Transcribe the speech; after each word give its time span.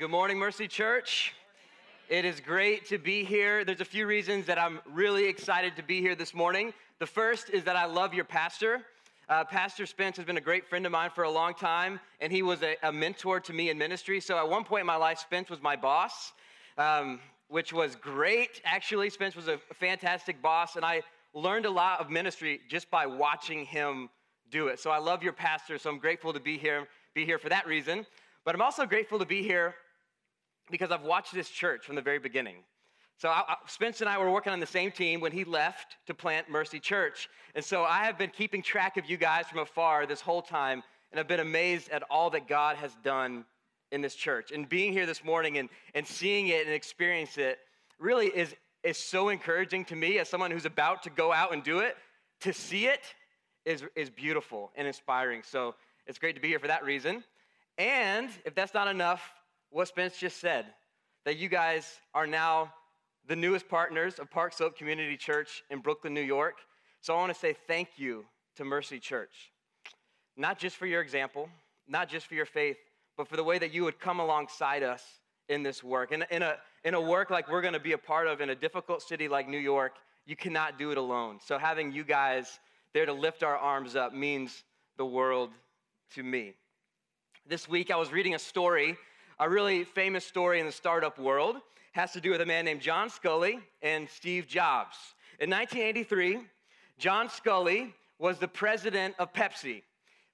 Good 0.00 0.10
morning, 0.10 0.38
Mercy 0.38 0.66
Church. 0.66 1.34
It 2.08 2.24
is 2.24 2.40
great 2.40 2.86
to 2.86 2.96
be 2.96 3.22
here. 3.22 3.66
There's 3.66 3.82
a 3.82 3.84
few 3.84 4.06
reasons 4.06 4.46
that 4.46 4.58
I'm 4.58 4.80
really 4.90 5.26
excited 5.26 5.76
to 5.76 5.82
be 5.82 6.00
here 6.00 6.14
this 6.14 6.32
morning. 6.32 6.72
The 7.00 7.06
first 7.06 7.50
is 7.50 7.64
that 7.64 7.76
I 7.76 7.84
love 7.84 8.14
your 8.14 8.24
pastor. 8.24 8.80
Uh, 9.28 9.44
pastor 9.44 9.84
Spence 9.84 10.16
has 10.16 10.24
been 10.24 10.38
a 10.38 10.40
great 10.40 10.66
friend 10.66 10.86
of 10.86 10.92
mine 10.92 11.10
for 11.14 11.24
a 11.24 11.30
long 11.30 11.52
time, 11.52 12.00
and 12.18 12.32
he 12.32 12.40
was 12.40 12.62
a, 12.62 12.76
a 12.82 12.90
mentor 12.90 13.40
to 13.40 13.52
me 13.52 13.68
in 13.68 13.76
ministry. 13.76 14.20
So 14.20 14.38
at 14.38 14.48
one 14.48 14.64
point 14.64 14.80
in 14.80 14.86
my 14.86 14.96
life, 14.96 15.18
Spence 15.18 15.50
was 15.50 15.60
my 15.60 15.76
boss, 15.76 16.32
um, 16.78 17.20
which 17.48 17.70
was 17.70 17.94
great. 17.94 18.62
Actually, 18.64 19.10
Spence 19.10 19.36
was 19.36 19.48
a 19.48 19.58
fantastic 19.74 20.40
boss, 20.40 20.76
and 20.76 20.84
I 20.84 21.02
learned 21.34 21.66
a 21.66 21.70
lot 21.70 22.00
of 22.00 22.08
ministry 22.08 22.62
just 22.70 22.90
by 22.90 23.04
watching 23.04 23.66
him 23.66 24.08
do 24.50 24.68
it. 24.68 24.80
So 24.80 24.90
I 24.90 24.96
love 24.96 25.22
your 25.22 25.34
pastor, 25.34 25.76
so 25.76 25.90
I'm 25.90 25.98
grateful 25.98 26.32
to 26.32 26.40
be 26.40 26.56
here, 26.56 26.88
be 27.12 27.26
here 27.26 27.38
for 27.38 27.50
that 27.50 27.66
reason. 27.66 28.06
But 28.46 28.54
I'm 28.54 28.62
also 28.62 28.86
grateful 28.86 29.18
to 29.18 29.26
be 29.26 29.42
here 29.42 29.74
because 30.70 30.90
I've 30.90 31.02
watched 31.02 31.34
this 31.34 31.48
church 31.48 31.84
from 31.84 31.96
the 31.96 32.02
very 32.02 32.18
beginning. 32.18 32.56
So 33.18 33.28
I, 33.28 33.42
I, 33.48 33.56
Spence 33.66 34.00
and 34.00 34.08
I 34.08 34.16
were 34.18 34.30
working 34.30 34.52
on 34.52 34.60
the 34.60 34.66
same 34.66 34.90
team 34.90 35.20
when 35.20 35.32
he 35.32 35.44
left 35.44 35.96
to 36.06 36.14
plant 36.14 36.48
Mercy 36.48 36.80
Church. 36.80 37.28
And 37.54 37.64
so 37.64 37.84
I 37.84 38.04
have 38.04 38.16
been 38.16 38.30
keeping 38.30 38.62
track 38.62 38.96
of 38.96 39.08
you 39.10 39.16
guys 39.16 39.46
from 39.46 39.58
afar 39.58 40.06
this 40.06 40.22
whole 40.22 40.40
time, 40.40 40.82
and 41.10 41.20
I've 41.20 41.28
been 41.28 41.40
amazed 41.40 41.90
at 41.90 42.02
all 42.04 42.30
that 42.30 42.48
God 42.48 42.76
has 42.76 42.92
done 43.04 43.44
in 43.92 44.00
this 44.00 44.14
church. 44.14 44.52
And 44.52 44.68
being 44.68 44.92
here 44.92 45.04
this 45.04 45.22
morning 45.24 45.58
and, 45.58 45.68
and 45.94 46.06
seeing 46.06 46.48
it 46.48 46.64
and 46.64 46.74
experience 46.74 47.36
it 47.36 47.58
really 47.98 48.28
is, 48.28 48.54
is 48.82 48.96
so 48.96 49.28
encouraging 49.28 49.84
to 49.86 49.96
me 49.96 50.18
as 50.18 50.28
someone 50.28 50.50
who's 50.50 50.64
about 50.64 51.02
to 51.02 51.10
go 51.10 51.32
out 51.32 51.52
and 51.52 51.62
do 51.62 51.80
it. 51.80 51.96
To 52.42 52.54
see 52.54 52.86
it 52.86 53.02
is, 53.66 53.84
is 53.94 54.08
beautiful 54.08 54.70
and 54.76 54.86
inspiring. 54.86 55.42
So 55.44 55.74
it's 56.06 56.18
great 56.18 56.36
to 56.36 56.40
be 56.40 56.48
here 56.48 56.58
for 56.58 56.68
that 56.68 56.84
reason. 56.84 57.22
And 57.76 58.30
if 58.44 58.54
that's 58.54 58.72
not 58.72 58.88
enough, 58.88 59.20
what 59.70 59.88
Spence 59.88 60.18
just 60.18 60.40
said, 60.40 60.66
that 61.24 61.36
you 61.36 61.48
guys 61.48 62.00
are 62.14 62.26
now 62.26 62.72
the 63.26 63.36
newest 63.36 63.68
partners 63.68 64.18
of 64.18 64.30
Park 64.30 64.52
Slope 64.52 64.76
Community 64.76 65.16
Church 65.16 65.62
in 65.70 65.80
Brooklyn, 65.80 66.14
New 66.14 66.20
York. 66.20 66.58
So 67.00 67.14
I 67.14 67.18
want 67.18 67.32
to 67.32 67.38
say 67.38 67.54
thank 67.66 67.90
you 67.96 68.24
to 68.56 68.64
Mercy 68.64 68.98
Church. 68.98 69.52
Not 70.36 70.58
just 70.58 70.76
for 70.76 70.86
your 70.86 71.00
example, 71.00 71.48
not 71.86 72.08
just 72.08 72.26
for 72.26 72.34
your 72.34 72.46
faith, 72.46 72.76
but 73.16 73.28
for 73.28 73.36
the 73.36 73.44
way 73.44 73.58
that 73.58 73.72
you 73.72 73.84
would 73.84 74.00
come 74.00 74.20
alongside 74.20 74.82
us 74.82 75.04
in 75.48 75.62
this 75.62 75.84
work. 75.84 76.12
In, 76.12 76.24
in, 76.30 76.42
a, 76.42 76.56
in 76.84 76.94
a 76.94 77.00
work 77.00 77.30
like 77.30 77.50
we're 77.50 77.60
going 77.60 77.74
to 77.74 77.80
be 77.80 77.92
a 77.92 77.98
part 77.98 78.26
of 78.26 78.40
in 78.40 78.50
a 78.50 78.54
difficult 78.54 79.02
city 79.02 79.28
like 79.28 79.48
New 79.48 79.58
York, 79.58 79.92
you 80.26 80.36
cannot 80.36 80.78
do 80.78 80.90
it 80.90 80.98
alone. 80.98 81.38
So 81.44 81.58
having 81.58 81.92
you 81.92 82.04
guys 82.04 82.60
there 82.94 83.06
to 83.06 83.12
lift 83.12 83.42
our 83.42 83.56
arms 83.56 83.96
up 83.96 84.14
means 84.14 84.64
the 84.96 85.04
world 85.04 85.50
to 86.14 86.22
me. 86.22 86.54
This 87.46 87.68
week 87.68 87.90
I 87.90 87.96
was 87.96 88.12
reading 88.12 88.34
a 88.34 88.38
story, 88.38 88.96
a 89.40 89.48
really 89.48 89.84
famous 89.84 90.26
story 90.26 90.60
in 90.60 90.66
the 90.66 90.72
startup 90.72 91.18
world 91.18 91.56
has 91.92 92.12
to 92.12 92.20
do 92.20 92.30
with 92.30 92.42
a 92.42 92.46
man 92.46 92.66
named 92.66 92.82
John 92.82 93.08
Sculley 93.08 93.58
and 93.80 94.06
Steve 94.06 94.46
Jobs. 94.46 94.96
In 95.40 95.48
1983, 95.48 96.40
John 96.98 97.28
Sculley 97.28 97.94
was 98.18 98.38
the 98.38 98.46
president 98.46 99.14
of 99.18 99.32
Pepsi. 99.32 99.82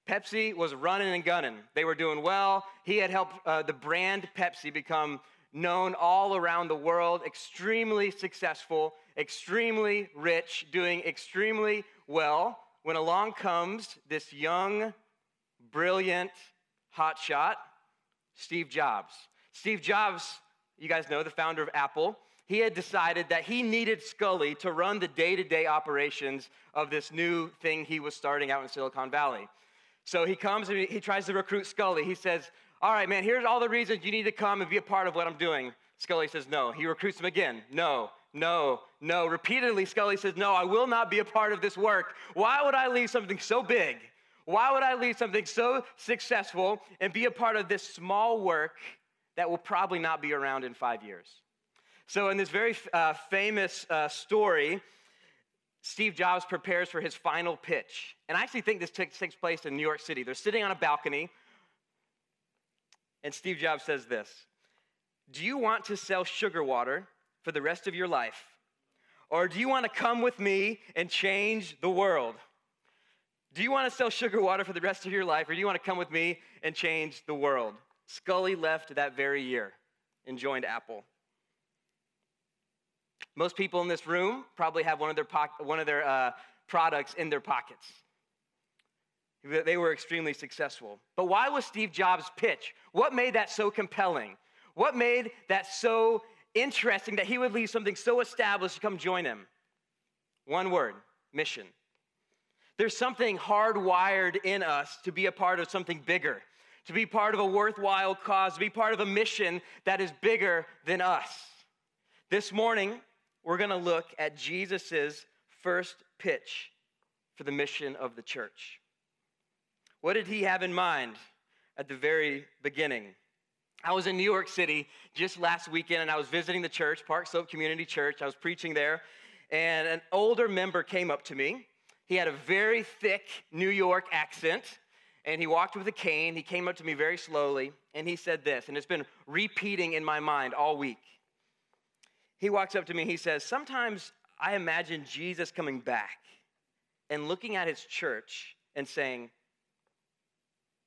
Pepsi 0.09 0.53
was 0.53 0.75
running 0.75 1.07
and 1.07 1.23
gunning. 1.23 1.55
They 1.73 1.85
were 1.85 1.95
doing 1.95 2.21
well. 2.21 2.65
He 2.83 2.97
had 2.97 3.09
helped 3.09 3.35
uh, 3.47 3.63
the 3.63 3.71
brand 3.71 4.27
Pepsi 4.37 4.73
become 4.73 5.21
known 5.53 5.95
all 5.95 6.35
around 6.35 6.67
the 6.67 6.75
world, 6.75 7.21
extremely 7.25 8.11
successful, 8.11 8.93
extremely 9.17 10.09
rich, 10.17 10.67
doing 10.73 10.99
extremely 11.03 11.85
well. 12.07 12.59
When 12.83 12.97
along 12.97 13.33
comes 13.33 13.95
this 14.09 14.33
young, 14.33 14.93
brilliant 15.71 16.31
hotshot, 16.97 17.55
Steve 18.37 18.69
Jobs. 18.69 19.13
Steve 19.51 19.81
Jobs 19.81 20.39
you 20.77 20.87
guys 20.87 21.09
know, 21.09 21.23
the 21.23 21.29
founder 21.29 21.61
of 21.61 21.69
Apple, 21.73 22.17
he 22.45 22.59
had 22.59 22.73
decided 22.73 23.27
that 23.29 23.43
he 23.43 23.61
needed 23.61 24.01
Sculley 24.01 24.57
to 24.59 24.71
run 24.71 24.99
the 24.99 25.07
day 25.07 25.35
to 25.35 25.43
day 25.43 25.65
operations 25.65 26.49
of 26.73 26.89
this 26.89 27.11
new 27.11 27.49
thing 27.61 27.83
he 27.83 27.99
was 27.99 28.15
starting 28.15 28.51
out 28.51 28.63
in 28.63 28.69
Silicon 28.69 29.11
Valley. 29.11 29.47
So 30.05 30.25
he 30.25 30.35
comes 30.35 30.69
and 30.69 30.77
he 30.77 30.99
tries 31.01 31.25
to 31.25 31.33
recruit 31.33 31.65
Sculley. 31.65 32.03
He 32.03 32.15
says, 32.15 32.51
All 32.81 32.93
right, 32.93 33.09
man, 33.09 33.23
here's 33.23 33.43
all 33.43 33.59
the 33.59 33.67
reasons 33.67 34.05
you 34.05 34.11
need 34.11 34.23
to 34.23 34.31
come 34.31 34.61
and 34.61 34.69
be 34.69 34.77
a 34.77 34.81
part 34.81 35.07
of 35.07 35.15
what 35.15 35.27
I'm 35.27 35.37
doing. 35.37 35.73
Sculley 35.99 36.29
says, 36.29 36.47
No. 36.49 36.71
He 36.71 36.85
recruits 36.85 37.19
him 37.19 37.25
again. 37.25 37.63
No, 37.71 38.11
no, 38.33 38.81
no. 39.01 39.25
Repeatedly, 39.25 39.85
Sculley 39.85 40.17
says, 40.17 40.37
No, 40.37 40.53
I 40.53 40.63
will 40.63 40.87
not 40.87 41.11
be 41.11 41.19
a 41.19 41.25
part 41.25 41.51
of 41.51 41.59
this 41.59 41.75
work. 41.75 42.13
Why 42.33 42.61
would 42.63 42.75
I 42.75 42.87
leave 42.87 43.09
something 43.09 43.39
so 43.39 43.61
big? 43.61 43.97
Why 44.47 44.71
would 44.71 44.81
I 44.81 44.95
leave 44.95 45.17
something 45.17 45.45
so 45.45 45.83
successful 45.97 46.81
and 46.99 47.13
be 47.13 47.25
a 47.25 47.31
part 47.31 47.55
of 47.57 47.67
this 47.67 47.83
small 47.83 48.41
work 48.41 48.77
that 49.37 49.49
will 49.49 49.57
probably 49.57 49.99
not 49.99 50.21
be 50.21 50.33
around 50.33 50.63
in 50.63 50.73
five 50.73 51.03
years. 51.03 51.27
So, 52.07 52.29
in 52.29 52.37
this 52.37 52.49
very 52.49 52.75
uh, 52.91 53.13
famous 53.29 53.85
uh, 53.89 54.07
story, 54.07 54.81
Steve 55.81 56.15
Jobs 56.15 56.43
prepares 56.43 56.89
for 56.89 56.99
his 56.99 57.13
final 57.13 57.55
pitch. 57.55 58.15
And 58.27 58.37
I 58.37 58.41
actually 58.41 58.61
think 58.61 58.79
this 58.79 58.91
takes 58.91 59.35
place 59.35 59.65
in 59.65 59.77
New 59.77 59.83
York 59.83 60.01
City. 60.01 60.23
They're 60.23 60.33
sitting 60.33 60.63
on 60.63 60.71
a 60.71 60.75
balcony, 60.75 61.29
and 63.23 63.33
Steve 63.33 63.57
Jobs 63.57 63.83
says 63.83 64.05
this 64.05 64.29
Do 65.31 65.45
you 65.45 65.57
want 65.57 65.85
to 65.85 65.95
sell 65.95 66.23
sugar 66.23 66.63
water 66.63 67.07
for 67.43 67.51
the 67.51 67.61
rest 67.61 67.87
of 67.87 67.95
your 67.95 68.07
life? 68.07 68.43
Or 69.29 69.49
do 69.49 69.59
you 69.59 69.67
want 69.67 69.83
to 69.83 69.89
come 69.89 70.21
with 70.21 70.39
me 70.39 70.79
and 70.95 71.09
change 71.09 71.77
the 71.81 71.89
world? 71.89 72.35
Do 73.57 73.63
you 73.63 73.71
want 73.71 73.89
to 73.89 73.97
sell 73.97 74.11
sugar 74.11 74.39
water 74.39 74.63
for 74.63 74.73
the 74.73 74.81
rest 74.81 75.07
of 75.07 75.11
your 75.11 75.25
life, 75.25 75.49
or 75.49 75.55
do 75.55 75.59
you 75.59 75.65
want 75.65 75.81
to 75.81 75.83
come 75.83 75.97
with 75.97 76.11
me 76.11 76.37
and 76.61 76.75
change 76.75 77.23
the 77.25 77.33
world? 77.33 77.73
Sculley 78.07 78.55
left 78.55 78.93
that 78.93 79.17
very 79.17 79.41
year 79.41 79.73
and 80.27 80.37
joined 80.37 80.63
Apple. 80.63 81.03
Most 83.35 83.55
people 83.55 83.81
in 83.81 83.87
this 83.87 84.05
room 84.05 84.45
probably 84.55 84.83
have 84.83 84.99
one 84.99 85.09
of 85.09 85.15
their, 85.15 85.25
one 85.57 85.79
of 85.79 85.87
their 85.87 86.07
uh, 86.07 86.31
products 86.67 87.15
in 87.15 87.31
their 87.31 87.39
pockets. 87.39 87.87
They 89.43 89.77
were 89.77 89.91
extremely 89.91 90.33
successful. 90.33 90.99
But 91.15 91.25
why 91.25 91.49
was 91.49 91.65
Steve 91.65 91.91
Jobs' 91.91 92.29
pitch? 92.37 92.75
What 92.91 93.11
made 93.11 93.33
that 93.33 93.49
so 93.49 93.71
compelling? 93.71 94.37
What 94.75 94.95
made 94.95 95.31
that 95.49 95.65
so 95.65 96.21
interesting 96.53 97.15
that 97.15 97.25
he 97.25 97.39
would 97.39 97.53
leave 97.53 97.71
something 97.71 97.95
so 97.95 98.21
established 98.21 98.75
to 98.75 98.81
come 98.81 98.99
join 98.99 99.25
him? 99.25 99.47
One 100.45 100.69
word 100.69 100.93
mission. 101.33 101.65
There's 102.77 102.95
something 102.95 103.37
hardwired 103.37 104.37
in 104.43 104.63
us 104.63 104.97
to 105.03 105.11
be 105.11 105.25
a 105.25 105.31
part 105.31 105.59
of 105.59 105.69
something 105.69 106.01
bigger 106.05 106.41
to 106.87 106.93
be 106.93 107.05
part 107.05 107.33
of 107.33 107.41
a 107.41 107.45
worthwhile 107.45 108.15
cause, 108.15 108.53
to 108.53 108.59
be 108.59 108.69
part 108.69 108.93
of 108.93 109.01
a 109.01 109.05
mission 109.05 109.61
that 109.83 109.99
is 109.99 110.11
bigger 110.21 110.65
than 110.85 111.01
us. 111.01 111.29
This 112.31 112.53
morning, 112.53 113.01
we're 113.43 113.57
going 113.57 113.69
to 113.69 113.75
look 113.75 114.05
at 114.17 114.37
Jesus' 114.37 115.25
first 115.61 115.95
pitch 116.17 116.71
for 117.35 117.43
the 117.43 117.51
mission 117.51 117.95
of 117.97 118.15
the 118.15 118.21
church. 118.21 118.79
What 119.99 120.13
did 120.13 120.27
he 120.27 120.43
have 120.43 120.63
in 120.63 120.73
mind 120.73 121.17
at 121.77 121.89
the 121.89 121.95
very 121.95 122.45
beginning? 122.63 123.15
I 123.83 123.91
was 123.91 124.07
in 124.07 124.15
New 124.15 124.23
York 124.23 124.47
City 124.47 124.87
just 125.13 125.39
last 125.39 125.67
weekend 125.67 126.01
and 126.01 126.09
I 126.09 126.15
was 126.15 126.27
visiting 126.27 126.61
the 126.61 126.69
church, 126.69 127.03
Park 127.05 127.27
Slope 127.27 127.49
Community 127.49 127.85
Church. 127.85 128.21
I 128.21 128.25
was 128.25 128.35
preaching 128.35 128.73
there, 128.73 129.01
and 129.51 129.87
an 129.89 130.01
older 130.13 130.47
member 130.47 130.83
came 130.83 131.11
up 131.11 131.23
to 131.23 131.35
me. 131.35 131.67
He 132.07 132.15
had 132.15 132.27
a 132.27 132.33
very 132.47 132.83
thick 132.83 133.23
New 133.51 133.69
York 133.69 134.05
accent 134.11 134.79
and 135.27 135.41
he 135.41 135.45
walked 135.45 135.75
with 135.75 135.87
a 135.87 135.91
cane. 135.91 136.35
He 136.35 136.41
came 136.41 136.69
up 136.69 136.77
to 136.77 136.85
me 136.85 136.93
very 136.93 137.17
slowly, 137.17 137.73
and 137.93 138.07
he 138.07 138.15
said 138.15 138.45
this, 138.45 138.69
and 138.69 138.77
it's 138.77 138.85
been 138.85 139.05
repeating 139.27 139.91
in 139.93 140.03
my 140.03 140.21
mind 140.21 140.53
all 140.53 140.77
week. 140.77 140.97
He 142.37 142.49
walks 142.49 142.75
up 142.75 142.85
to 142.85 142.93
me, 142.93 143.03
he 143.03 143.17
says, 143.17 143.43
Sometimes 143.43 144.13
I 144.39 144.55
imagine 144.55 145.03
Jesus 145.03 145.51
coming 145.51 145.81
back 145.81 146.19
and 147.09 147.27
looking 147.27 147.57
at 147.57 147.67
his 147.67 147.83
church 147.83 148.55
and 148.75 148.87
saying, 148.87 149.29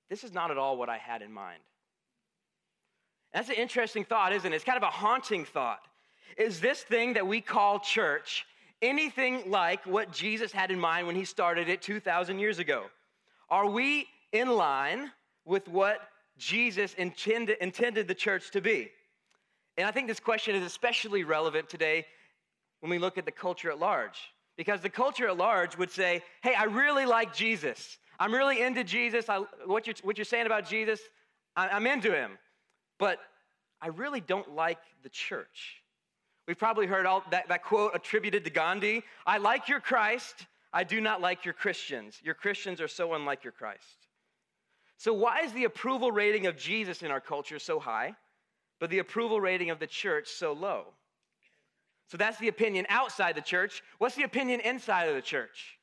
This 0.09 0.25
is 0.25 0.33
not 0.33 0.51
at 0.51 0.57
all 0.57 0.79
what 0.79 0.89
I 0.89 0.97
had 0.97 1.21
in 1.21 1.33
mind. 1.33 1.61
That's 3.35 3.51
an 3.51 3.57
interesting 3.57 4.05
thought, 4.05 4.33
isn't 4.33 4.51
it? 4.51 4.57
It's 4.57 4.65
kind 4.65 4.79
of 4.79 4.83
a 4.83 4.87
haunting 4.87 5.45
thought. 5.45 5.81
Is 6.39 6.61
this 6.61 6.81
thing 6.81 7.13
that 7.13 7.27
we 7.27 7.43
call 7.43 7.79
church 7.79 8.47
anything 8.83 9.51
like 9.51 9.85
what 9.87 10.13
Jesus 10.13 10.53
had 10.53 10.71
in 10.71 10.79
mind 10.79 11.07
when 11.07 11.17
he 11.17 11.25
started 11.25 11.69
it 11.69 11.83
2,000 11.83 12.39
years 12.39 12.59
ago? 12.59 12.85
Are 13.49 13.67
we 13.67 14.07
in 14.33 14.49
line 14.49 15.11
with 15.45 15.69
what 15.69 15.99
Jesus 16.39 16.95
intended, 16.95 17.59
intended 17.61 18.09
the 18.09 18.15
church 18.15 18.51
to 18.53 18.61
be? 18.61 18.91
And 19.77 19.87
I 19.87 19.91
think 19.91 20.09
this 20.09 20.21
question 20.21 20.55
is 20.55 20.65
especially 20.65 21.25
relevant 21.25 21.69
today 21.69 22.07
when 22.81 22.91
we 22.91 22.99
look 22.99 23.19
at 23.19 23.25
the 23.25 23.33
culture 23.33 23.71
at 23.71 23.79
large. 23.79 24.19
Because 24.57 24.81
the 24.81 24.91
culture 24.91 25.29
at 25.29 25.37
large 25.37 25.77
would 25.79 25.91
say, 25.91 26.23
hey, 26.43 26.55
I 26.55 26.65
really 26.65 27.07
like 27.07 27.35
Jesus. 27.35 27.99
I'm 28.19 28.35
really 28.35 28.61
into 28.61 28.85
Jesus. 28.85 29.29
I, 29.29 29.39
what, 29.65 29.87
you're, 29.87 29.97
what 30.03 30.19
you're 30.19 30.25
saying 30.25 30.47
about 30.47 30.69
Jesus, 30.69 31.01
I, 31.57 31.69
I'm 31.69 31.87
into 31.87 32.13
him. 32.13 32.33
But 32.99 33.19
I 33.81 33.89
really 33.89 34.21
don't 34.21 34.55
like 34.55 34.79
the 35.03 35.09
church. 35.09 35.80
We've 36.47 36.59
probably 36.59 36.87
heard 36.87 37.07
all 37.07 37.23
that, 37.31 37.49
that 37.49 37.63
quote 37.63 37.93
attributed 37.95 38.45
to 38.45 38.51
Gandhi 38.51 39.03
I 39.27 39.39
like 39.39 39.69
your 39.69 39.81
Christ, 39.81 40.47
I 40.73 40.85
do 40.85 41.01
not 41.01 41.21
like 41.21 41.45
your 41.45 41.55
Christians. 41.55 42.21
Your 42.23 42.35
Christians 42.35 42.81
are 42.81 42.89
so 42.89 43.15
unlike 43.15 43.45
your 43.45 43.53
Christ. 43.53 44.07
So, 44.97 45.13
why 45.15 45.41
is 45.41 45.53
the 45.53 45.65
approval 45.65 46.13
rating 46.13 46.47
of 46.47 46.57
Jesus 46.57 47.03
in 47.03 47.11
our 47.11 47.21
culture 47.21 47.59
so 47.59 47.81
high, 47.81 48.15
but 48.79 48.91
the 48.91 48.99
approval 48.99 49.41
rating 49.41 49.71
of 49.71 49.79
the 49.79 49.87
church 49.87 50.29
so 50.29 50.53
low? 50.53 50.85
So, 52.09 52.17
that's 52.17 52.39
the 52.39 52.49
opinion 52.49 52.87
outside 52.89 53.35
the 53.35 53.41
church. 53.41 53.83
What's 53.99 54.15
the 54.15 54.25
opinion 54.25 54.61
inside 54.61 55.09
of 55.09 55.15
the 55.15 55.23
church? 55.23 55.79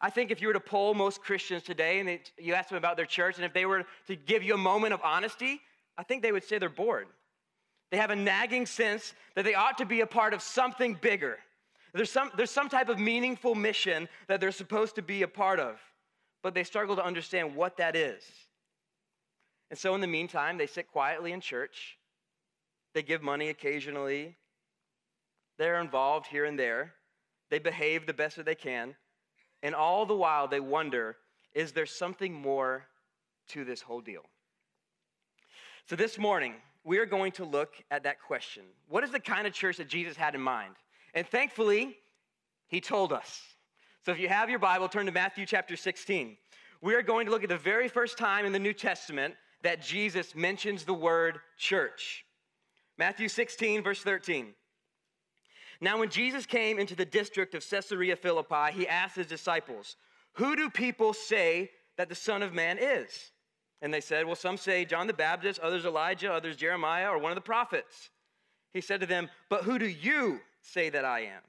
I 0.00 0.08
think 0.10 0.30
if 0.30 0.40
you 0.40 0.46
were 0.46 0.54
to 0.54 0.60
poll 0.60 0.94
most 0.94 1.20
Christians 1.20 1.62
today 1.62 1.98
and 1.98 2.08
they, 2.08 2.22
you 2.38 2.54
asked 2.54 2.70
them 2.70 2.78
about 2.78 2.96
their 2.96 3.06
church, 3.06 3.36
and 3.36 3.44
if 3.44 3.52
they 3.52 3.66
were 3.66 3.84
to 4.06 4.16
give 4.16 4.42
you 4.42 4.54
a 4.54 4.58
moment 4.58 4.94
of 4.94 5.00
honesty, 5.02 5.60
I 5.98 6.04
think 6.04 6.22
they 6.22 6.32
would 6.32 6.44
say 6.44 6.58
they're 6.58 6.70
bored. 6.70 7.08
They 7.90 7.96
have 7.96 8.10
a 8.10 8.16
nagging 8.16 8.66
sense 8.66 9.14
that 9.34 9.44
they 9.44 9.54
ought 9.54 9.78
to 9.78 9.84
be 9.84 10.00
a 10.00 10.06
part 10.06 10.32
of 10.32 10.42
something 10.42 10.94
bigger. 10.94 11.38
There's 11.92 12.10
some, 12.10 12.30
there's 12.36 12.50
some 12.50 12.68
type 12.68 12.88
of 12.88 12.98
meaningful 12.98 13.54
mission 13.54 14.08
that 14.28 14.40
they're 14.40 14.52
supposed 14.52 14.94
to 14.94 15.02
be 15.02 15.22
a 15.22 15.28
part 15.28 15.58
of, 15.58 15.80
but 16.42 16.54
they 16.54 16.62
struggle 16.62 16.94
to 16.96 17.04
understand 17.04 17.56
what 17.56 17.76
that 17.78 17.96
is. 17.96 18.22
And 19.70 19.78
so, 19.78 19.94
in 19.94 20.00
the 20.00 20.06
meantime, 20.06 20.56
they 20.56 20.66
sit 20.66 20.90
quietly 20.90 21.32
in 21.32 21.40
church, 21.40 21.98
they 22.94 23.02
give 23.02 23.22
money 23.22 23.48
occasionally, 23.48 24.36
they're 25.58 25.80
involved 25.80 26.26
here 26.26 26.44
and 26.44 26.58
there, 26.58 26.94
they 27.50 27.58
behave 27.58 28.06
the 28.06 28.14
best 28.14 28.36
that 28.36 28.46
they 28.46 28.54
can, 28.54 28.94
and 29.62 29.74
all 29.74 30.06
the 30.06 30.14
while 30.14 30.48
they 30.48 30.60
wonder 30.60 31.16
is 31.52 31.72
there 31.72 31.86
something 31.86 32.32
more 32.32 32.86
to 33.48 33.64
this 33.64 33.82
whole 33.82 34.00
deal? 34.00 34.22
So, 35.88 35.96
this 35.96 36.18
morning, 36.18 36.54
we 36.84 36.98
are 36.98 37.06
going 37.06 37.32
to 37.32 37.44
look 37.44 37.74
at 37.90 38.04
that 38.04 38.20
question. 38.20 38.64
What 38.88 39.04
is 39.04 39.10
the 39.10 39.20
kind 39.20 39.46
of 39.46 39.52
church 39.52 39.76
that 39.76 39.88
Jesus 39.88 40.16
had 40.16 40.34
in 40.34 40.40
mind? 40.40 40.74
And 41.14 41.26
thankfully, 41.26 41.96
he 42.68 42.80
told 42.80 43.12
us. 43.12 43.42
So 44.04 44.12
if 44.12 44.18
you 44.18 44.28
have 44.28 44.48
your 44.48 44.58
Bible, 44.58 44.88
turn 44.88 45.06
to 45.06 45.12
Matthew 45.12 45.44
chapter 45.44 45.76
16. 45.76 46.36
We 46.80 46.94
are 46.94 47.02
going 47.02 47.26
to 47.26 47.32
look 47.32 47.42
at 47.42 47.50
the 47.50 47.58
very 47.58 47.88
first 47.88 48.16
time 48.16 48.46
in 48.46 48.52
the 48.52 48.58
New 48.58 48.72
Testament 48.72 49.34
that 49.62 49.82
Jesus 49.82 50.34
mentions 50.34 50.84
the 50.84 50.94
word 50.94 51.40
church. 51.58 52.24
Matthew 52.96 53.28
16, 53.28 53.82
verse 53.82 54.00
13. 54.00 54.54
Now, 55.82 55.98
when 55.98 56.10
Jesus 56.10 56.46
came 56.46 56.78
into 56.78 56.94
the 56.94 57.04
district 57.04 57.54
of 57.54 57.68
Caesarea 57.68 58.16
Philippi, 58.16 58.72
he 58.72 58.88
asked 58.88 59.16
his 59.16 59.26
disciples, 59.26 59.96
Who 60.34 60.56
do 60.56 60.70
people 60.70 61.12
say 61.12 61.70
that 61.96 62.08
the 62.08 62.14
Son 62.14 62.42
of 62.42 62.54
Man 62.54 62.78
is? 62.78 63.32
And 63.82 63.92
they 63.92 64.00
said, 64.00 64.26
Well, 64.26 64.36
some 64.36 64.56
say 64.56 64.84
John 64.84 65.06
the 65.06 65.12
Baptist, 65.12 65.60
others 65.60 65.84
Elijah, 65.84 66.32
others 66.32 66.56
Jeremiah, 66.56 67.10
or 67.10 67.18
one 67.18 67.32
of 67.32 67.36
the 67.36 67.40
prophets. 67.40 68.10
He 68.72 68.80
said 68.80 69.00
to 69.00 69.06
them, 69.06 69.30
But 69.48 69.64
who 69.64 69.78
do 69.78 69.86
you 69.86 70.40
say 70.62 70.90
that 70.90 71.04
I 71.04 71.20
am? 71.20 71.42